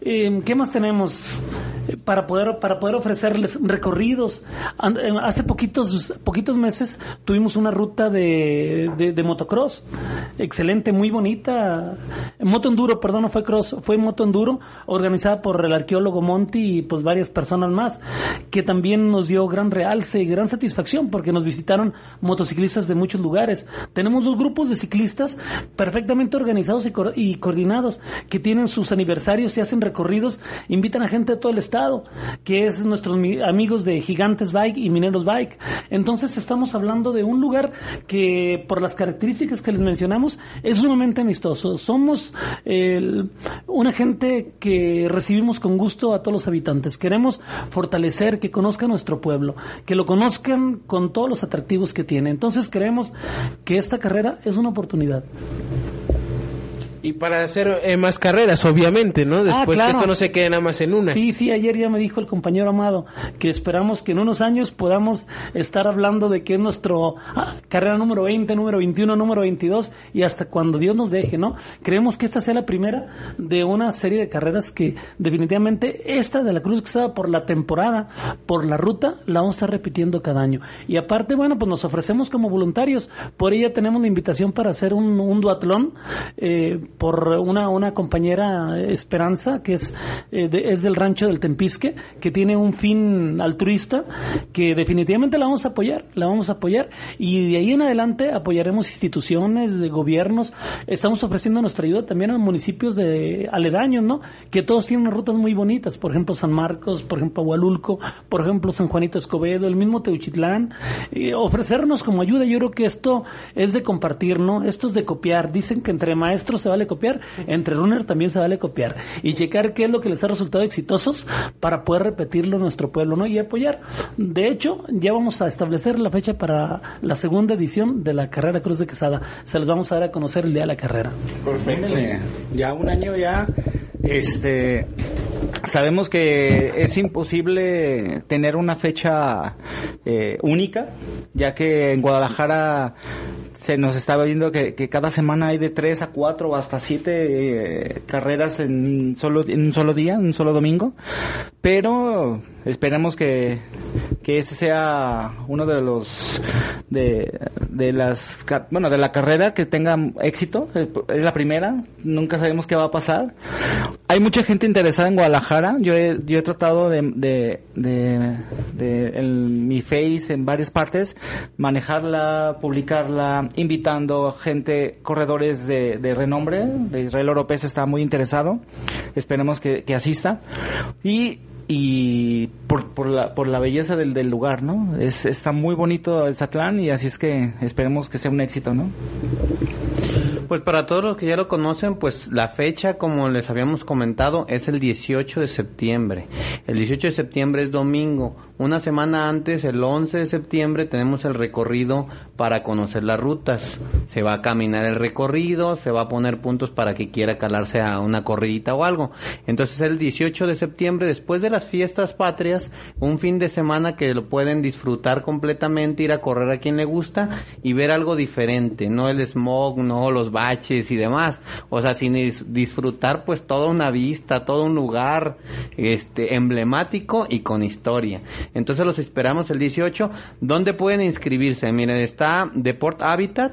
Eh, 0.00 0.42
¿Qué 0.44 0.54
más 0.54 0.72
tenemos? 0.72 1.40
Para 2.04 2.26
poder, 2.26 2.58
para 2.60 2.78
poder 2.78 2.94
ofrecerles 2.94 3.58
recorridos. 3.62 4.44
Eh, 4.82 5.10
Hace 5.22 5.42
poquitos, 5.44 6.14
poquitos 6.24 6.56
meses 6.56 7.00
tuvimos 7.24 7.56
una 7.56 7.70
ruta 7.70 8.08
de, 8.10 8.90
de, 8.96 9.22
motocross. 9.22 9.84
Excelente, 10.38 10.92
muy 10.92 11.10
bonita. 11.10 11.96
Moto 12.40 12.68
enduro, 12.68 13.00
perdón, 13.00 13.22
no 13.22 13.28
fue 13.28 13.44
cross, 13.44 13.76
fue 13.82 13.96
moto 13.98 14.24
enduro, 14.24 14.60
organizada 14.86 15.42
por 15.42 15.64
el 15.64 15.72
arqueólogo 15.72 16.22
Monty 16.22 16.78
y 16.78 16.82
pues 16.82 17.02
varias 17.02 17.28
personas 17.28 17.70
más, 17.70 18.00
que 18.50 18.62
también 18.62 19.10
nos 19.10 19.28
dio 19.28 19.46
gran 19.48 19.70
realce 19.70 20.20
y 20.22 20.26
gran 20.26 20.48
satisfacción 20.48 21.10
porque 21.10 21.32
nos 21.32 21.44
visitaron 21.44 21.92
motociclistas 22.20 22.88
de 22.88 22.94
muchos 22.94 23.20
lugares. 23.20 23.66
Tenemos 23.92 24.24
dos 24.24 24.38
grupos 24.38 24.68
de 24.68 24.76
ciclistas 24.76 25.38
perfectamente 25.76 26.36
organizados 26.36 26.86
y, 26.86 26.92
cor- 26.92 27.12
y 27.16 27.34
coordinados 27.36 28.00
que 28.28 28.38
tienen 28.38 28.68
sus 28.68 28.92
aniversarios 28.92 29.56
y 29.56 29.60
hacen 29.60 29.80
recorridos, 29.80 30.40
invitan 30.68 31.02
a 31.02 31.08
gente 31.08 31.34
de 31.34 31.38
todo 31.38 31.52
el 31.52 31.58
que 32.44 32.66
es 32.66 32.84
nuestros 32.84 33.16
mi- 33.16 33.40
amigos 33.40 33.84
de 33.84 34.00
Gigantes 34.00 34.52
Bike 34.52 34.76
y 34.76 34.90
Mineros 34.90 35.24
Bike. 35.24 35.58
Entonces 35.90 36.36
estamos 36.36 36.74
hablando 36.74 37.12
de 37.12 37.24
un 37.24 37.40
lugar 37.40 37.72
que 38.06 38.64
por 38.68 38.82
las 38.82 38.94
características 38.94 39.62
que 39.62 39.72
les 39.72 39.80
mencionamos 39.80 40.38
es 40.62 40.78
sumamente 40.78 41.20
amistoso. 41.20 41.78
Somos 41.78 42.32
el- 42.64 43.30
una 43.66 43.92
gente 43.92 44.52
que 44.58 45.06
recibimos 45.08 45.60
con 45.60 45.78
gusto 45.78 46.12
a 46.14 46.22
todos 46.22 46.32
los 46.32 46.48
habitantes. 46.48 46.98
Queremos 46.98 47.40
fortalecer, 47.68 48.38
que 48.40 48.50
conozcan 48.50 48.90
nuestro 48.90 49.20
pueblo, 49.20 49.54
que 49.86 49.94
lo 49.94 50.04
conozcan 50.06 50.80
con 50.86 51.12
todos 51.12 51.28
los 51.28 51.42
atractivos 51.42 51.94
que 51.94 52.04
tiene. 52.04 52.30
Entonces 52.30 52.68
creemos 52.68 53.12
que 53.64 53.78
esta 53.78 53.98
carrera 53.98 54.40
es 54.44 54.56
una 54.56 54.68
oportunidad. 54.70 55.24
Y 57.02 57.14
para 57.14 57.42
hacer 57.42 57.80
eh, 57.82 57.96
más 57.96 58.18
carreras, 58.18 58.64
obviamente, 58.64 59.24
¿no? 59.24 59.44
Después 59.44 59.78
Ah, 59.78 59.82
claro. 59.82 59.90
que 59.92 59.96
esto 59.98 60.06
no 60.06 60.14
se 60.14 60.30
quede 60.30 60.50
nada 60.50 60.60
más 60.62 60.80
en 60.80 60.94
una. 60.94 61.12
Sí, 61.14 61.32
sí, 61.32 61.50
ayer 61.50 61.76
ya 61.76 61.88
me 61.88 61.98
dijo 61.98 62.20
el 62.20 62.26
compañero 62.26 62.70
Amado 62.70 63.06
que 63.38 63.48
esperamos 63.48 64.02
que 64.02 64.12
en 64.12 64.18
unos 64.18 64.40
años 64.40 64.70
podamos 64.70 65.26
estar 65.54 65.86
hablando 65.86 66.28
de 66.28 66.44
que 66.44 66.54
es 66.54 66.60
nuestro 66.60 67.16
ah, 67.34 67.56
carrera 67.68 67.96
número 67.96 68.24
20, 68.24 68.54
número 68.56 68.78
21, 68.78 69.16
número 69.16 69.40
22 69.42 69.92
y 70.12 70.22
hasta 70.22 70.46
cuando 70.46 70.78
Dios 70.78 70.94
nos 70.96 71.10
deje, 71.10 71.38
¿no? 71.38 71.56
Creemos 71.82 72.18
que 72.18 72.26
esta 72.26 72.40
sea 72.40 72.54
la 72.54 72.66
primera 72.66 73.34
de 73.38 73.64
una 73.64 73.92
serie 73.92 74.18
de 74.18 74.28
carreras 74.28 74.70
que 74.70 74.94
definitivamente 75.18 76.18
esta 76.18 76.42
de 76.42 76.52
la 76.52 76.60
Cruz 76.60 76.82
que 76.82 76.86
estaba 76.88 77.14
por 77.14 77.28
la 77.28 77.46
temporada, 77.46 78.08
por 78.46 78.64
la 78.64 78.76
ruta, 78.76 79.16
la 79.26 79.40
vamos 79.40 79.54
a 79.54 79.56
estar 79.56 79.70
repitiendo 79.70 80.22
cada 80.22 80.40
año. 80.42 80.60
Y 80.86 80.96
aparte, 80.96 81.34
bueno, 81.34 81.58
pues 81.58 81.68
nos 81.68 81.84
ofrecemos 81.84 82.28
como 82.30 82.50
voluntarios. 82.50 83.08
Por 83.36 83.52
ella 83.54 83.72
tenemos 83.72 84.00
la 84.00 84.08
invitación 84.08 84.52
para 84.52 84.70
hacer 84.70 84.92
un, 84.94 85.18
un 85.18 85.40
duatlón 85.40 85.94
eh, 86.36 86.80
por 86.98 87.28
una, 87.28 87.68
una 87.68 87.94
compañera 87.94 88.78
eh, 88.78 88.92
Esperanza, 88.92 89.62
que 89.62 89.74
es, 89.74 89.94
eh, 90.32 90.48
de- 90.48 90.70
es 90.72 90.82
del 90.82 90.94
rancho 90.96 91.26
del 91.26 91.40
Tempisque, 91.40 91.94
que 92.20 92.30
tiene 92.30 92.56
un 92.56 92.72
fin 92.74 93.40
altruista, 93.40 94.04
que 94.52 94.74
definitivamente 94.74 95.38
la 95.38 95.46
vamos 95.46 95.64
a 95.64 95.68
apoyar, 95.70 96.04
la 96.14 96.26
vamos 96.26 96.48
a 96.48 96.52
apoyar. 96.52 96.90
Y 97.18 97.52
de 97.52 97.58
ahí 97.58 97.72
en 97.72 97.82
adelante 97.82 98.32
apoyaremos 98.32 98.90
instituciones, 98.90 99.80
gobiernos. 99.90 100.52
Estamos 100.86 101.24
ofreciendo 101.24 101.60
nuestra 101.60 101.86
ayuda 101.86 102.06
también 102.06 102.30
a 102.30 102.38
municipios 102.38 102.96
de 102.96 103.48
aledaños, 103.50 104.04
¿no? 104.04 104.20
Que 104.50 104.62
todos 104.62 104.86
tienen 104.86 105.10
rutas 105.10 105.34
muy 105.36 105.54
bonitas. 105.54 105.96
Por 105.98 106.10
ejemplo, 106.10 106.34
San 106.34 106.52
Marcos, 106.52 107.02
por 107.02 107.18
ejemplo, 107.18 107.42
Agualulco, 107.42 107.98
por 108.28 108.42
ejemplo, 108.42 108.72
San 108.72 108.88
Juanito 108.88 109.18
Escobedo, 109.18 109.66
el 109.66 109.76
mismo 109.76 110.02
Teuchitlán. 110.02 110.72
Ofrecernos 111.36 112.02
como 112.02 112.22
ayuda, 112.22 112.44
yo 112.44 112.58
creo 112.58 112.70
que 112.70 112.84
esto 112.84 113.24
es 113.54 113.72
de 113.72 113.82
compartir, 113.82 114.38
¿no? 114.38 114.62
Esto 114.64 114.86
es 114.86 114.94
de 114.94 115.04
copiar. 115.04 115.52
Dicen 115.52 115.80
que 115.82 115.90
entre 115.90 116.14
maestros 116.14 116.60
se 116.62 116.68
vale 116.68 116.79
copiar, 116.86 117.20
entre 117.46 117.74
runner 117.74 118.04
también 118.04 118.30
se 118.30 118.38
vale 118.38 118.58
copiar. 118.58 118.96
Y 119.22 119.34
checar 119.34 119.74
qué 119.74 119.84
es 119.84 119.90
lo 119.90 120.00
que 120.00 120.08
les 120.08 120.22
ha 120.24 120.28
resultado 120.28 120.64
exitosos 120.64 121.26
para 121.60 121.84
poder 121.84 122.02
repetirlo 122.02 122.56
en 122.56 122.62
nuestro 122.62 122.90
pueblo, 122.90 123.16
¿no? 123.16 123.26
Y 123.26 123.38
apoyar. 123.38 123.80
De 124.16 124.48
hecho, 124.48 124.84
ya 124.88 125.12
vamos 125.12 125.40
a 125.42 125.46
establecer 125.46 125.98
la 125.98 126.10
fecha 126.10 126.34
para 126.34 126.98
la 127.02 127.14
segunda 127.14 127.54
edición 127.54 128.02
de 128.04 128.14
la 128.14 128.30
carrera 128.30 128.60
Cruz 128.60 128.78
de 128.78 128.86
Quesada. 128.86 129.22
Se 129.44 129.58
los 129.58 129.68
vamos 129.68 129.90
a 129.92 129.96
dar 129.96 130.04
a 130.04 130.10
conocer 130.10 130.44
el 130.44 130.52
día 130.52 130.62
de 130.62 130.68
la 130.68 130.76
carrera. 130.76 131.12
Ándale, 131.66 132.20
Ya 132.52 132.72
un 132.72 132.88
año 132.88 133.16
ya, 133.16 133.46
este, 134.02 134.86
sabemos 135.64 136.08
que 136.08 136.72
es 136.82 136.96
imposible 136.96 138.22
tener 138.26 138.56
una 138.56 138.76
fecha 138.76 139.56
eh, 140.04 140.38
única, 140.42 140.90
ya 141.34 141.54
que 141.54 141.92
en 141.92 142.02
Guadalajara 142.02 142.94
se 143.60 143.76
nos 143.76 143.94
estaba 143.94 144.24
viendo 144.24 144.50
que, 144.52 144.74
cada 144.88 145.10
semana 145.10 145.48
hay 145.48 145.58
de 145.58 145.68
tres 145.68 146.00
a 146.00 146.08
cuatro 146.08 146.50
o 146.50 146.56
hasta 146.56 146.80
siete 146.80 147.92
eh, 147.96 148.02
carreras 148.06 148.58
en 148.58 149.16
solo 149.16 149.46
en 149.46 149.66
un 149.66 149.72
solo 149.72 149.92
día, 149.92 150.14
en 150.14 150.26
un 150.26 150.32
solo 150.32 150.52
domingo, 150.52 150.94
pero 151.60 152.40
esperemos 152.64 153.16
que 153.16 153.58
que 154.22 154.38
este 154.38 154.54
sea 154.54 155.34
uno 155.46 155.66
de 155.66 155.80
los 155.82 156.40
de, 156.88 157.38
de 157.68 157.92
las 157.92 158.44
bueno 158.70 158.88
de 158.88 158.98
la 158.98 159.12
carrera 159.12 159.52
que 159.52 159.66
tenga 159.66 159.98
éxito. 160.22 160.68
Es 161.08 161.22
la 161.22 161.32
primera. 161.32 161.84
Nunca 162.02 162.38
sabemos 162.38 162.66
qué 162.66 162.76
va 162.76 162.84
a 162.84 162.90
pasar 162.90 163.34
hay 164.08 164.20
mucha 164.20 164.42
gente 164.42 164.66
interesada 164.66 165.08
en 165.08 165.14
Guadalajara 165.14 165.76
yo 165.80 165.94
he, 165.94 166.18
yo 166.26 166.38
he 166.38 166.42
tratado 166.42 166.88
de 166.88 167.02
de, 167.02 168.36
de, 168.74 169.18
en 169.18 169.68
mi 169.68 169.82
face 169.82 170.32
en 170.32 170.44
varias 170.44 170.70
partes 170.70 171.16
manejarla 171.56 172.58
publicarla 172.60 173.48
invitando 173.56 174.32
gente 174.32 174.98
corredores 175.02 175.66
de, 175.66 175.98
de 175.98 176.14
renombre 176.14 176.64
de 176.66 177.02
Israel 177.02 177.28
Oropés 177.30 177.64
está 177.64 177.86
muy 177.86 178.02
interesado 178.02 178.60
esperemos 179.14 179.60
que, 179.60 179.84
que 179.84 179.94
asista 179.94 180.40
y 181.02 181.40
y 181.72 182.48
por, 182.66 182.88
por, 182.88 183.06
la, 183.06 183.32
por 183.32 183.46
la 183.46 183.60
belleza 183.60 183.94
del, 183.94 184.12
del 184.12 184.28
lugar, 184.28 184.60
¿no? 184.64 184.96
Es, 184.98 185.24
está 185.24 185.52
muy 185.52 185.76
bonito 185.76 186.26
el 186.26 186.34
Zatlán 186.34 186.80
y 186.80 186.90
así 186.90 187.06
es 187.06 187.16
que 187.16 187.52
esperemos 187.60 188.08
que 188.08 188.18
sea 188.18 188.32
un 188.32 188.40
éxito, 188.40 188.74
¿no? 188.74 188.90
Pues 190.50 190.62
para 190.62 190.84
todos 190.84 191.04
los 191.04 191.16
que 191.16 191.26
ya 191.26 191.36
lo 191.36 191.46
conocen, 191.46 191.94
pues 191.94 192.26
la 192.26 192.48
fecha, 192.48 192.98
como 192.98 193.28
les 193.28 193.48
habíamos 193.50 193.84
comentado, 193.84 194.46
es 194.48 194.66
el 194.66 194.80
18 194.80 195.38
de 195.38 195.46
septiembre. 195.46 196.26
El 196.66 196.76
18 196.76 197.06
de 197.06 197.12
septiembre 197.12 197.62
es 197.62 197.70
domingo. 197.70 198.34
Una 198.60 198.78
semana 198.78 199.30
antes, 199.30 199.64
el 199.64 199.82
11 199.82 200.18
de 200.18 200.26
septiembre, 200.26 200.84
tenemos 200.84 201.24
el 201.24 201.32
recorrido 201.32 202.08
para 202.36 202.62
conocer 202.62 203.04
las 203.04 203.18
rutas. 203.18 203.78
Se 204.04 204.20
va 204.20 204.34
a 204.34 204.42
caminar 204.42 204.84
el 204.84 204.96
recorrido, 204.96 205.76
se 205.76 205.90
va 205.90 206.02
a 206.02 206.08
poner 206.08 206.42
puntos 206.42 206.68
para 206.68 206.92
que 206.92 207.10
quiera 207.10 207.38
calarse 207.38 207.80
a 207.80 207.98
una 208.00 208.22
corridita 208.22 208.74
o 208.74 208.84
algo. 208.84 209.12
Entonces 209.46 209.80
el 209.80 209.96
18 209.96 210.46
de 210.46 210.54
septiembre, 210.56 211.06
después 211.06 211.40
de 211.40 211.48
las 211.48 211.64
fiestas 211.64 212.12
patrias, 212.12 212.70
un 212.98 213.18
fin 213.18 213.38
de 213.38 213.48
semana 213.48 213.96
que 213.96 214.12
lo 214.12 214.28
pueden 214.28 214.60
disfrutar 214.60 215.22
completamente, 215.22 216.02
ir 216.02 216.12
a 216.12 216.20
correr 216.20 216.50
a 216.50 216.58
quien 216.58 216.76
le 216.76 216.84
gusta 216.84 217.30
y 217.62 217.72
ver 217.72 217.90
algo 217.90 218.14
diferente, 218.14 218.90
no 218.90 219.08
el 219.08 219.26
smog, 219.26 219.78
no 219.78 220.10
los 220.10 220.32
baches 220.32 220.90
y 220.90 220.96
demás. 220.96 221.40
O 221.70 221.80
sea, 221.80 221.94
sin 221.94 222.12
dis- 222.12 222.44
disfrutar 222.44 223.24
pues 223.24 223.40
toda 223.46 223.68
una 223.68 223.90
vista, 223.90 224.44
todo 224.44 224.64
un 224.64 224.74
lugar 224.74 225.38
este 225.78 226.34
emblemático 226.34 227.26
y 227.26 227.40
con 227.40 227.62
historia. 227.62 228.20
Entonces 228.54 228.84
los 228.84 228.98
esperamos 228.98 229.50
el 229.50 229.58
18. 229.58 230.10
¿Dónde 230.40 230.74
pueden 230.74 231.00
inscribirse? 231.02 231.70
Miren, 231.72 231.96
está 231.96 232.50
Deport 232.54 233.02
Habitat 233.02 233.52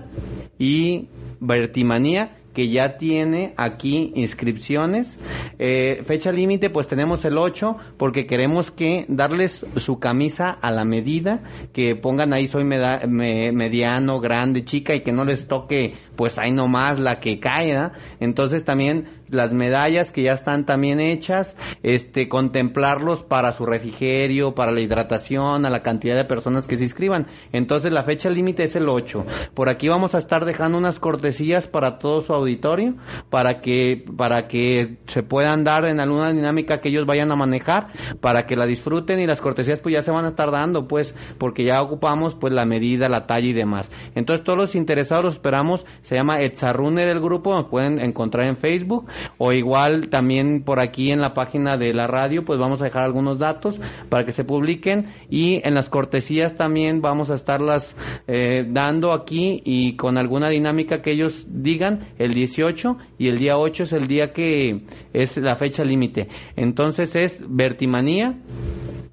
y 0.60 1.08
Vertimanía 1.40 2.34
que 2.54 2.70
ya 2.70 2.98
tiene 2.98 3.54
aquí 3.56 4.12
inscripciones. 4.16 5.20
Eh, 5.60 6.02
fecha 6.08 6.32
límite, 6.32 6.72
pues 6.72 6.88
tenemos 6.88 7.24
el 7.24 7.38
8 7.38 7.78
porque 7.98 8.26
queremos 8.26 8.72
que 8.72 9.06
darles 9.10 9.64
su 9.76 10.00
camisa 10.00 10.58
a 10.60 10.72
la 10.72 10.84
medida, 10.84 11.42
que 11.72 11.96
pongan 11.96 12.34
ahí 12.34 12.48
soy 12.48 12.64
meda- 12.64 13.06
me- 13.08 13.52
mediano, 13.52 14.20
grande, 14.20 14.66
chica 14.66 14.96
y 14.96 15.02
que 15.02 15.14
no 15.14 15.24
les 15.24 15.48
toque 15.48 15.94
pues 16.16 16.40
ahí 16.40 16.52
nomás 16.52 16.98
la 16.98 17.20
que 17.20 17.40
caiga. 17.40 17.92
Entonces 18.20 18.64
también 18.64 19.06
las 19.30 19.54
medallas 19.54 20.12
que 20.12 20.24
ya 20.24 20.34
están 20.34 20.66
también 20.66 21.00
hechas, 21.00 21.56
este, 21.84 22.30
contemplarlos 22.30 23.24
para 23.24 23.52
su 23.52 23.66
refrigerio, 23.66 24.54
para 24.56 24.72
la 24.72 24.82
hidratación, 24.82 25.66
a 25.66 25.70
la 25.70 25.84
cantidad 25.84 26.16
de 26.16 26.26
personas 26.26 26.68
que 26.68 26.78
se 26.78 26.84
inscriban. 26.84 27.28
Entonces 27.52 27.92
la 27.92 28.04
fecha 28.04 28.30
límite 28.30 28.64
es 28.64 28.76
el 28.76 28.90
8. 28.90 29.26
Por 29.54 29.70
aquí 29.70 29.88
vamos 29.88 30.16
a 30.16 30.20
estar 30.20 30.46
dejando 30.46 30.78
unas 30.78 31.00
cortesías 31.00 31.68
para 31.68 31.98
todo 31.98 32.22
su 32.22 32.34
auditorio, 32.34 32.96
para 33.30 33.62
que, 33.62 34.06
para 34.18 34.48
que 34.48 34.98
se 35.08 35.24
puedan 35.24 35.64
dar 35.64 35.86
en 35.86 36.00
alguna 36.00 36.32
dinámica 36.32 36.80
que 36.80 36.90
ellos 36.90 37.06
vayan 37.06 37.32
a 37.32 37.36
manejar, 37.36 37.88
para 38.20 38.46
que 38.46 38.56
la 38.56 38.66
disfruten 38.66 39.20
y 39.20 39.28
las 39.28 39.42
cortesías 39.42 39.80
pues 39.80 39.94
ya 39.94 40.02
se 40.02 40.12
van 40.12 40.26
a 40.26 40.30
estar 40.30 40.52
dando, 40.52 40.88
pues, 40.88 41.16
porque 41.38 41.64
ya 41.64 41.82
ocupamos 41.82 42.36
pues 42.36 42.54
la 42.54 42.66
medida, 42.66 43.10
la 43.10 43.26
talla 43.26 43.48
y 43.48 43.54
demás. 43.54 43.92
Entonces 44.16 44.44
todos 44.44 44.58
los 44.58 44.76
interesados 44.76 45.26
los 45.26 45.34
esperamos, 45.36 45.86
se 46.02 46.16
llama 46.16 46.42
Etzarrunner 46.42 47.08
el 47.10 47.20
grupo, 47.20 47.54
nos 47.54 47.66
pueden 47.66 48.00
encontrar 48.00 48.48
en 48.48 48.58
Facebook 48.58 49.08
o 49.38 49.52
igual 49.52 50.10
también 50.10 50.64
por 50.64 50.80
aquí 50.80 51.12
en 51.12 51.22
la 51.22 51.34
página 51.34 51.78
de 51.78 51.94
la 51.94 52.08
radio, 52.08 52.46
pues 52.46 52.60
vamos 52.60 52.82
a 52.82 52.86
dejar 52.86 53.04
algunos 53.04 53.40
datos 53.40 53.80
para 54.10 54.26
que 54.26 54.32
se 54.32 54.44
publiquen 54.44 55.08
y 55.30 55.62
en 55.64 55.74
las 55.74 55.90
cortesías 55.90 56.56
también 56.56 57.02
vamos 57.02 57.30
a 57.30 57.36
estarlas 57.36 57.96
eh, 58.28 58.66
dando 58.68 59.14
aquí 59.14 59.62
y 59.66 59.96
con 59.96 60.18
alguna 60.18 60.50
dinámica 60.50 61.02
que 61.02 61.12
ellos 61.12 61.46
digan 61.48 62.08
el 62.18 62.34
18 62.34 62.98
y 63.18 63.28
el 63.28 63.38
día 63.38 63.58
8 63.58 63.84
es 63.84 63.94
el 63.94 64.08
día 64.08 64.34
que 64.34 64.82
es 65.14 65.38
la 65.38 65.56
fecha 65.56 65.84
límite. 65.84 66.28
Entonces 66.56 67.16
es 67.16 67.44
Vertimanía 67.48 68.36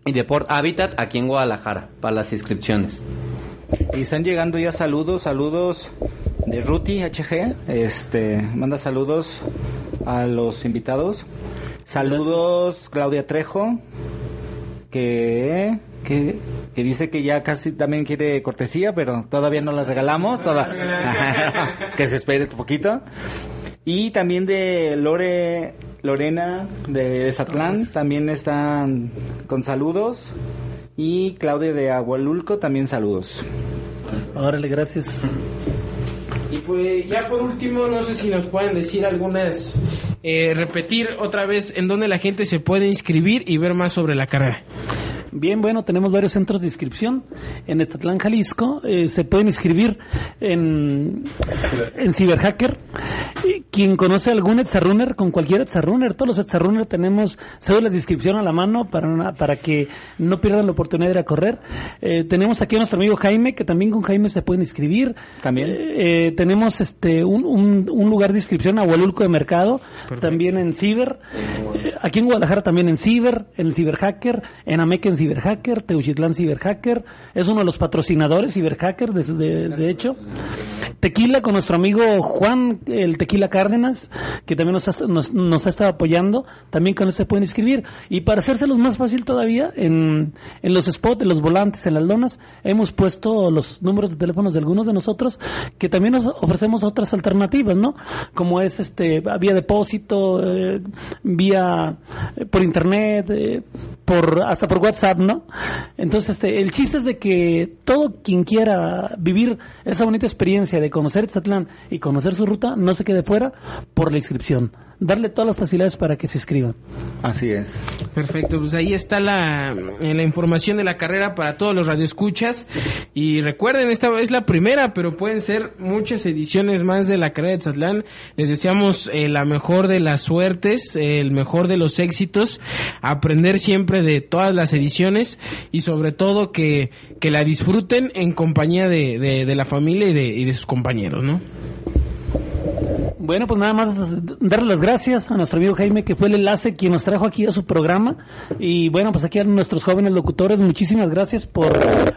y 0.04 0.12
Deport 0.12 0.46
Habitat 0.50 0.94
aquí 0.98 1.18
en 1.18 1.28
Guadalajara 1.28 1.88
para 2.00 2.16
las 2.16 2.32
inscripciones. 2.32 3.02
Y 3.96 4.02
están 4.02 4.24
llegando 4.24 4.58
ya 4.58 4.72
saludos, 4.72 5.22
saludos 5.22 5.90
de 6.46 6.60
Ruti 6.60 7.00
HG. 7.02 7.54
Este, 7.68 8.40
manda 8.54 8.78
saludos 8.78 9.40
a 10.06 10.24
los 10.26 10.64
invitados. 10.64 11.24
Saludos 11.84 12.88
Claudia 12.90 13.26
Trejo, 13.26 13.78
que, 14.90 15.78
que, 16.04 16.38
que 16.74 16.82
dice 16.84 17.10
que 17.10 17.22
ya 17.22 17.42
casi 17.42 17.72
también 17.72 18.04
quiere 18.04 18.42
cortesía, 18.42 18.94
pero 18.94 19.26
todavía 19.30 19.60
no 19.60 19.72
las 19.72 19.88
regalamos. 19.88 20.42
toda- 20.42 20.70
que 21.96 22.08
se 22.08 22.16
espere 22.16 22.44
un 22.44 22.50
poquito. 22.56 23.00
Y 23.84 24.10
también 24.10 24.46
de 24.46 24.96
Lore, 24.96 25.74
Lorena 26.02 26.66
de 26.88 27.30
Zatlán, 27.32 27.86
también 27.92 28.28
están 28.30 29.10
con 29.46 29.62
saludos. 29.62 30.30
Y 30.96 31.34
Claudia 31.34 31.72
de 31.74 31.90
Agualulco, 31.90 32.58
también 32.58 32.86
saludos. 32.86 33.42
Órale, 34.34 34.68
gracias. 34.68 35.06
Pues 36.66 37.06
ya 37.06 37.28
por 37.28 37.42
último, 37.42 37.86
no 37.86 38.02
sé 38.02 38.14
si 38.14 38.28
nos 38.28 38.44
pueden 38.44 38.74
decir 38.74 39.04
algunas, 39.04 39.82
eh, 40.22 40.52
repetir 40.54 41.10
otra 41.18 41.46
vez 41.46 41.74
en 41.76 41.88
dónde 41.88 42.08
la 42.08 42.18
gente 42.18 42.44
se 42.44 42.60
puede 42.60 42.86
inscribir 42.86 43.44
y 43.46 43.58
ver 43.58 43.74
más 43.74 43.92
sobre 43.92 44.14
la 44.14 44.26
carrera. 44.26 44.62
Bien, 45.36 45.60
bueno, 45.60 45.84
tenemos 45.84 46.12
varios 46.12 46.30
centros 46.30 46.60
de 46.60 46.68
inscripción. 46.68 47.24
En 47.66 47.80
Etatlán, 47.80 48.18
Jalisco, 48.18 48.80
eh, 48.84 49.08
se 49.08 49.24
pueden 49.24 49.48
inscribir 49.48 49.98
en, 50.40 51.24
en 51.96 52.12
Cyberhacker. 52.12 52.78
Quien 53.74 53.96
conoce 53.96 54.30
algún 54.30 54.60
Etzarunner, 54.60 55.16
con 55.16 55.32
cualquier 55.32 55.62
Etzarunner, 55.62 56.14
todos 56.14 56.28
los 56.28 56.38
Etzarunner 56.38 56.86
tenemos 56.86 57.40
cédulas 57.58 57.90
de 57.90 57.98
inscripción 57.98 58.36
a 58.36 58.42
la 58.42 58.52
mano 58.52 58.88
para, 58.88 59.08
una- 59.08 59.32
para 59.34 59.56
que 59.56 59.88
no 60.16 60.40
pierdan 60.40 60.66
la 60.66 60.70
oportunidad 60.72 61.08
de 61.08 61.14
ir 61.14 61.18
a 61.18 61.24
correr. 61.24 61.58
Eh, 62.00 62.22
tenemos 62.22 62.62
aquí 62.62 62.76
a 62.76 62.78
nuestro 62.78 62.98
amigo 63.00 63.16
Jaime, 63.16 63.56
que 63.56 63.64
también 63.64 63.90
con 63.90 64.02
Jaime 64.02 64.28
se 64.28 64.42
pueden 64.42 64.60
inscribir. 64.62 65.16
También. 65.42 65.70
Eh, 65.70 66.28
eh, 66.28 66.32
tenemos 66.36 66.80
este 66.80 67.24
un, 67.24 67.44
un, 67.44 67.88
un 67.90 68.10
lugar 68.10 68.32
de 68.32 68.38
inscripción 68.38 68.78
a 68.78 68.84
Hualulco 68.84 69.24
de 69.24 69.28
Mercado, 69.28 69.80
también 70.20 70.56
en 70.56 70.72
Ciber, 70.72 71.18
aquí 72.00 72.20
en 72.20 72.26
Guadalajara 72.26 72.62
también 72.62 72.88
en 72.88 72.96
Ciber, 72.96 73.46
en 73.56 73.66
el 73.66 73.74
Ciberhacker, 73.74 74.42
en 74.66 74.78
Ameca 74.78 75.08
en 75.08 75.16
Ciberhacker, 75.16 75.82
Teuchitlán 75.82 76.34
Ciberhacker, 76.34 77.04
es 77.34 77.48
uno 77.48 77.58
de 77.58 77.64
los 77.64 77.78
patrocinadores 77.78 78.54
Ciberhacker, 78.54 79.12
de, 79.12 79.24
de, 79.34 79.68
de 79.70 79.90
hecho. 79.90 80.14
Tequila 81.00 81.42
con 81.42 81.54
nuestro 81.54 81.74
amigo 81.76 82.22
Juan, 82.22 82.78
el 82.86 83.18
Tequila 83.18 83.48
Cárdenas, 83.64 84.10
que 84.44 84.56
también 84.56 84.74
nos 84.74 84.88
ha, 84.88 85.06
nos, 85.06 85.32
nos 85.32 85.66
ha 85.66 85.70
estado 85.70 85.90
apoyando, 85.90 86.44
también 86.68 86.94
con 86.94 87.06
él 87.06 87.14
se 87.14 87.24
pueden 87.24 87.44
inscribir. 87.44 87.84
Y 88.10 88.20
para 88.20 88.40
hacérselos 88.40 88.76
más 88.76 88.98
fácil 88.98 89.24
todavía, 89.24 89.72
en, 89.74 90.34
en 90.60 90.74
los 90.74 90.84
spots, 90.84 91.22
en 91.22 91.28
los 91.28 91.40
volantes, 91.40 91.86
en 91.86 91.94
las 91.94 92.02
lonas, 92.02 92.38
hemos 92.62 92.92
puesto 92.92 93.50
los 93.50 93.80
números 93.80 94.10
de 94.10 94.16
teléfonos 94.16 94.52
de 94.52 94.58
algunos 94.58 94.86
de 94.86 94.92
nosotros, 94.92 95.40
que 95.78 95.88
también 95.88 96.12
nos 96.12 96.26
ofrecemos 96.26 96.84
otras 96.84 97.14
alternativas, 97.14 97.76
¿no? 97.76 97.94
Como 98.34 98.60
es 98.60 98.80
este, 98.80 99.22
vía 99.40 99.54
depósito, 99.54 100.42
eh, 100.44 100.82
vía, 101.22 101.96
eh, 102.36 102.44
por 102.44 102.62
internet, 102.62 103.30
eh, 103.30 103.62
por, 104.04 104.42
hasta 104.42 104.68
por 104.68 104.78
WhatsApp, 104.78 105.18
¿no? 105.18 105.44
Entonces, 105.96 106.30
este, 106.30 106.60
el 106.60 106.70
chiste 106.70 106.98
es 106.98 107.04
de 107.04 107.18
que 107.18 107.76
todo 107.84 108.22
quien 108.22 108.44
quiera 108.44 109.14
vivir 109.18 109.58
esa 109.84 110.04
bonita 110.04 110.26
experiencia 110.26 110.80
de 110.80 110.90
conocer 110.90 111.26
Tzatlán 111.26 111.68
y 111.90 111.98
conocer 111.98 112.34
su 112.34 112.46
ruta, 112.46 112.76
no 112.76 112.94
se 112.94 113.04
quede 113.04 113.22
fuera 113.22 113.52
por 113.94 114.12
la 114.12 114.18
inscripción. 114.18 114.72
Darle 115.04 115.28
todas 115.28 115.48
las 115.48 115.56
facilidades 115.58 115.98
para 115.98 116.16
que 116.16 116.28
se 116.28 116.38
inscriban. 116.38 116.74
Así 117.22 117.50
es. 117.50 117.74
Perfecto, 118.14 118.58
pues 118.58 118.72
ahí 118.72 118.94
está 118.94 119.20
la, 119.20 119.76
eh, 120.00 120.14
la 120.14 120.22
información 120.22 120.78
de 120.78 120.84
la 120.84 120.96
carrera 120.96 121.34
para 121.34 121.58
todos 121.58 121.74
los 121.74 121.86
radioescuchas. 121.86 122.66
Y 123.12 123.42
recuerden, 123.42 123.90
esta 123.90 124.18
es 124.18 124.30
la 124.30 124.46
primera, 124.46 124.94
pero 124.94 125.18
pueden 125.18 125.42
ser 125.42 125.74
muchas 125.78 126.24
ediciones 126.24 126.84
más 126.84 127.06
de 127.06 127.18
la 127.18 127.34
carrera 127.34 127.52
de 127.52 127.58
Tzatlán. 127.58 128.04
Les 128.36 128.48
deseamos 128.48 129.10
eh, 129.12 129.28
la 129.28 129.44
mejor 129.44 129.88
de 129.88 130.00
las 130.00 130.22
suertes, 130.22 130.96
eh, 130.96 131.20
el 131.20 131.32
mejor 131.32 131.68
de 131.68 131.76
los 131.76 131.98
éxitos, 131.98 132.62
aprender 133.02 133.58
siempre 133.58 134.00
de 134.00 134.22
todas 134.22 134.54
las 134.54 134.72
ediciones 134.72 135.38
y 135.70 135.82
sobre 135.82 136.12
todo 136.12 136.50
que, 136.50 136.90
que 137.20 137.30
la 137.30 137.44
disfruten 137.44 138.10
en 138.14 138.32
compañía 138.32 138.88
de, 138.88 139.18
de, 139.18 139.44
de 139.44 139.54
la 139.54 139.66
familia 139.66 140.08
y 140.08 140.14
de, 140.14 140.24
y 140.28 140.46
de 140.46 140.54
sus 140.54 140.64
compañeros, 140.64 141.22
¿no? 141.22 141.42
Bueno, 143.26 143.46
pues 143.46 143.58
nada 143.58 143.72
más 143.72 143.94
darle 144.38 144.66
las 144.66 144.78
gracias 144.78 145.30
a 145.30 145.36
nuestro 145.38 145.56
amigo 145.56 145.74
Jaime, 145.74 146.04
que 146.04 146.14
fue 146.14 146.28
el 146.28 146.34
enlace 146.34 146.76
quien 146.76 146.92
nos 146.92 147.04
trajo 147.04 147.24
aquí 147.24 147.46
a 147.46 147.52
su 147.52 147.64
programa. 147.64 148.18
Y 148.58 148.90
bueno, 148.90 149.12
pues 149.12 149.24
aquí 149.24 149.38
a 149.38 149.44
nuestros 149.44 149.82
jóvenes 149.82 150.12
locutores, 150.12 150.60
muchísimas 150.60 151.08
gracias 151.08 151.46
por 151.46 151.72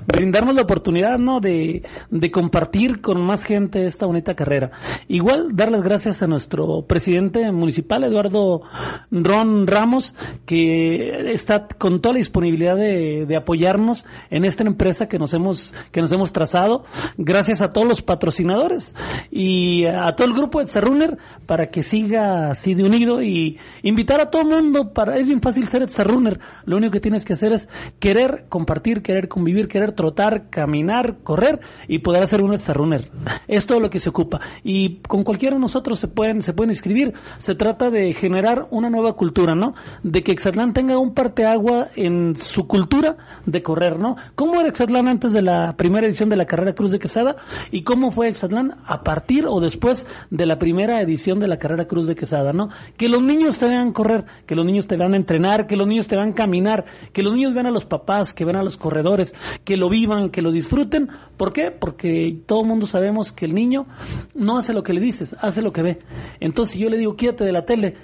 brindarnos 0.06 0.54
la 0.54 0.64
oportunidad, 0.64 1.18
¿no? 1.18 1.40
De, 1.40 1.84
de 2.10 2.32
compartir 2.32 3.00
con 3.00 3.22
más 3.22 3.46
gente 3.46 3.86
esta 3.86 4.06
bonita 4.06 4.36
carrera. 4.36 4.72
Igual, 5.08 5.56
dar 5.56 5.72
las 5.72 5.82
gracias 5.82 6.22
a 6.22 6.28
nuestro 6.28 6.82
presidente 6.86 7.54
municipal, 7.54 8.04
Eduardo 8.04 8.64
Ron 9.10 9.66
Ramos, 9.66 10.14
que 10.46 11.32
está 11.32 11.70
con 11.70 12.02
toda 12.02 12.16
la 12.16 12.20
disponibilidad 12.20 12.76
de, 12.76 13.26
de 13.26 13.36
apoyarnos 13.38 14.06
en 14.30 14.44
esta 14.44 14.64
empresa 14.64 15.08
que 15.08 15.20
nos 15.20 15.34
hemos, 15.34 15.74
que 15.94 16.02
nos 16.02 16.12
hemos 16.12 16.34
trazado. 16.34 16.84
Gracias 17.18 17.62
a 17.62 17.72
todos 17.72 17.88
los 17.88 18.02
patrocinadores 18.02 18.94
y 19.32 19.86
a 19.86 20.14
todo 20.18 20.28
el 20.28 20.34
grupo 20.34 20.60
de 20.60 20.68
Runner 20.98 21.18
para 21.48 21.72
que 21.72 21.82
siga 21.82 22.52
así 22.52 22.76
de 22.76 22.84
unido 22.84 23.24
y 23.24 23.58
invitar 23.82 24.22
a 24.22 24.30
todo 24.30 24.44
mundo 24.44 24.94
para 24.94 25.18
es 25.18 25.26
bien 25.26 25.42
fácil 25.42 25.68
ser 25.68 25.88
Runner. 26.06 26.40
Lo 26.66 26.78
único 26.78 26.92
que 26.92 27.00
tienes 27.00 27.26
que 27.26 27.34
hacer 27.34 27.54
es 27.54 27.68
querer 28.00 28.46
compartir 28.50 29.02
querer 29.02 29.28
convivir 29.28 29.68
querer 29.68 29.94
trotar 29.94 30.50
caminar 30.50 31.18
correr 31.24 31.60
y 31.88 32.00
poder 32.00 32.24
hacer 32.24 32.42
un 32.42 32.58
Runner. 32.58 33.10
Es 33.48 33.66
todo 33.66 33.80
lo 33.80 33.90
que 33.90 34.00
se 34.00 34.10
ocupa. 34.10 34.42
Y 34.64 34.98
con 35.08 35.24
cualquiera 35.24 35.56
de 35.56 35.62
nosotros 35.62 36.00
se 36.00 36.08
pueden 36.08 36.42
se 36.42 36.54
pueden 36.54 36.72
inscribir. 36.72 37.14
Se 37.38 37.56
trata 37.56 37.90
de 37.90 38.14
generar 38.14 38.68
una 38.70 38.90
nueva 38.90 39.14
cultura 39.14 39.56
no 39.56 39.74
de 40.04 40.24
que 40.24 40.34
Exatlán 40.34 40.74
tenga 40.74 40.98
un 40.98 41.14
parteagua 41.14 41.88
en 41.96 42.36
su 42.36 42.68
cultura 42.68 43.18
de 43.46 43.64
correr 43.64 43.98
no 43.98 44.18
cómo 44.36 44.60
era 44.60 44.70
Exatlán 44.70 45.08
antes 45.08 45.32
de 45.32 45.42
la 45.42 45.76
primera 45.78 46.06
edición 46.06 46.30
de 46.30 46.36
la 46.36 46.46
carrera 46.46 46.76
Cruz 46.76 46.92
de 46.92 47.00
Quesada 47.00 47.38
y 47.72 47.84
cómo 47.84 48.12
fue 48.12 48.28
Exatlán 48.28 48.76
a 48.86 49.04
partir 49.04 49.46
o 49.48 49.62
después 49.62 50.06
de 50.30 50.46
la 50.46 50.60
primera 50.60 51.02
edición 51.02 51.37
de 51.40 51.48
la 51.48 51.58
carrera 51.58 51.88
Cruz 51.88 52.08
de 52.08 52.16
Quesada, 52.16 52.54
¿no? 52.54 52.70
Que 52.98 53.10
los 53.10 53.22
niños 53.22 53.60
te 53.60 53.68
vean 53.68 53.92
correr, 53.94 54.26
que 54.46 54.56
los 54.56 54.66
niños 54.66 54.88
te 54.88 54.98
vean 54.98 55.16
entrenar, 55.16 55.68
que 55.68 55.76
los 55.76 55.88
niños 55.88 56.08
te 56.08 56.16
vean 56.16 56.34
caminar, 56.34 56.86
que 57.14 57.24
los 57.24 57.34
niños 57.34 57.54
vean 57.54 57.68
a 57.68 57.72
los 57.72 57.86
papás, 57.86 58.34
que 58.34 58.46
vean 58.46 58.58
a 58.58 58.64
los 58.64 58.78
corredores, 58.78 59.36
que 59.64 59.78
lo 59.78 59.90
vivan, 59.90 60.30
que 60.30 60.42
lo 60.42 60.52
disfruten. 60.52 61.10
¿Por 61.38 61.54
qué? 61.54 61.72
Porque 61.72 62.38
todo 62.46 62.62
el 62.62 62.68
mundo 62.68 62.88
sabemos 62.88 63.32
que 63.32 63.46
el 63.46 63.54
niño 63.54 63.88
no 64.36 64.58
hace 64.58 64.74
lo 64.74 64.84
que 64.84 64.94
le 64.94 65.02
dices, 65.02 65.36
hace 65.40 65.62
lo 65.62 65.74
que 65.74 65.82
ve. 65.82 66.00
Entonces 66.40 66.74
si 66.74 66.80
yo 66.80 66.90
le 66.90 66.98
digo, 66.98 67.16
quédate 67.16 67.44
de 67.44 67.52
la 67.52 67.66
tele, 67.66 67.96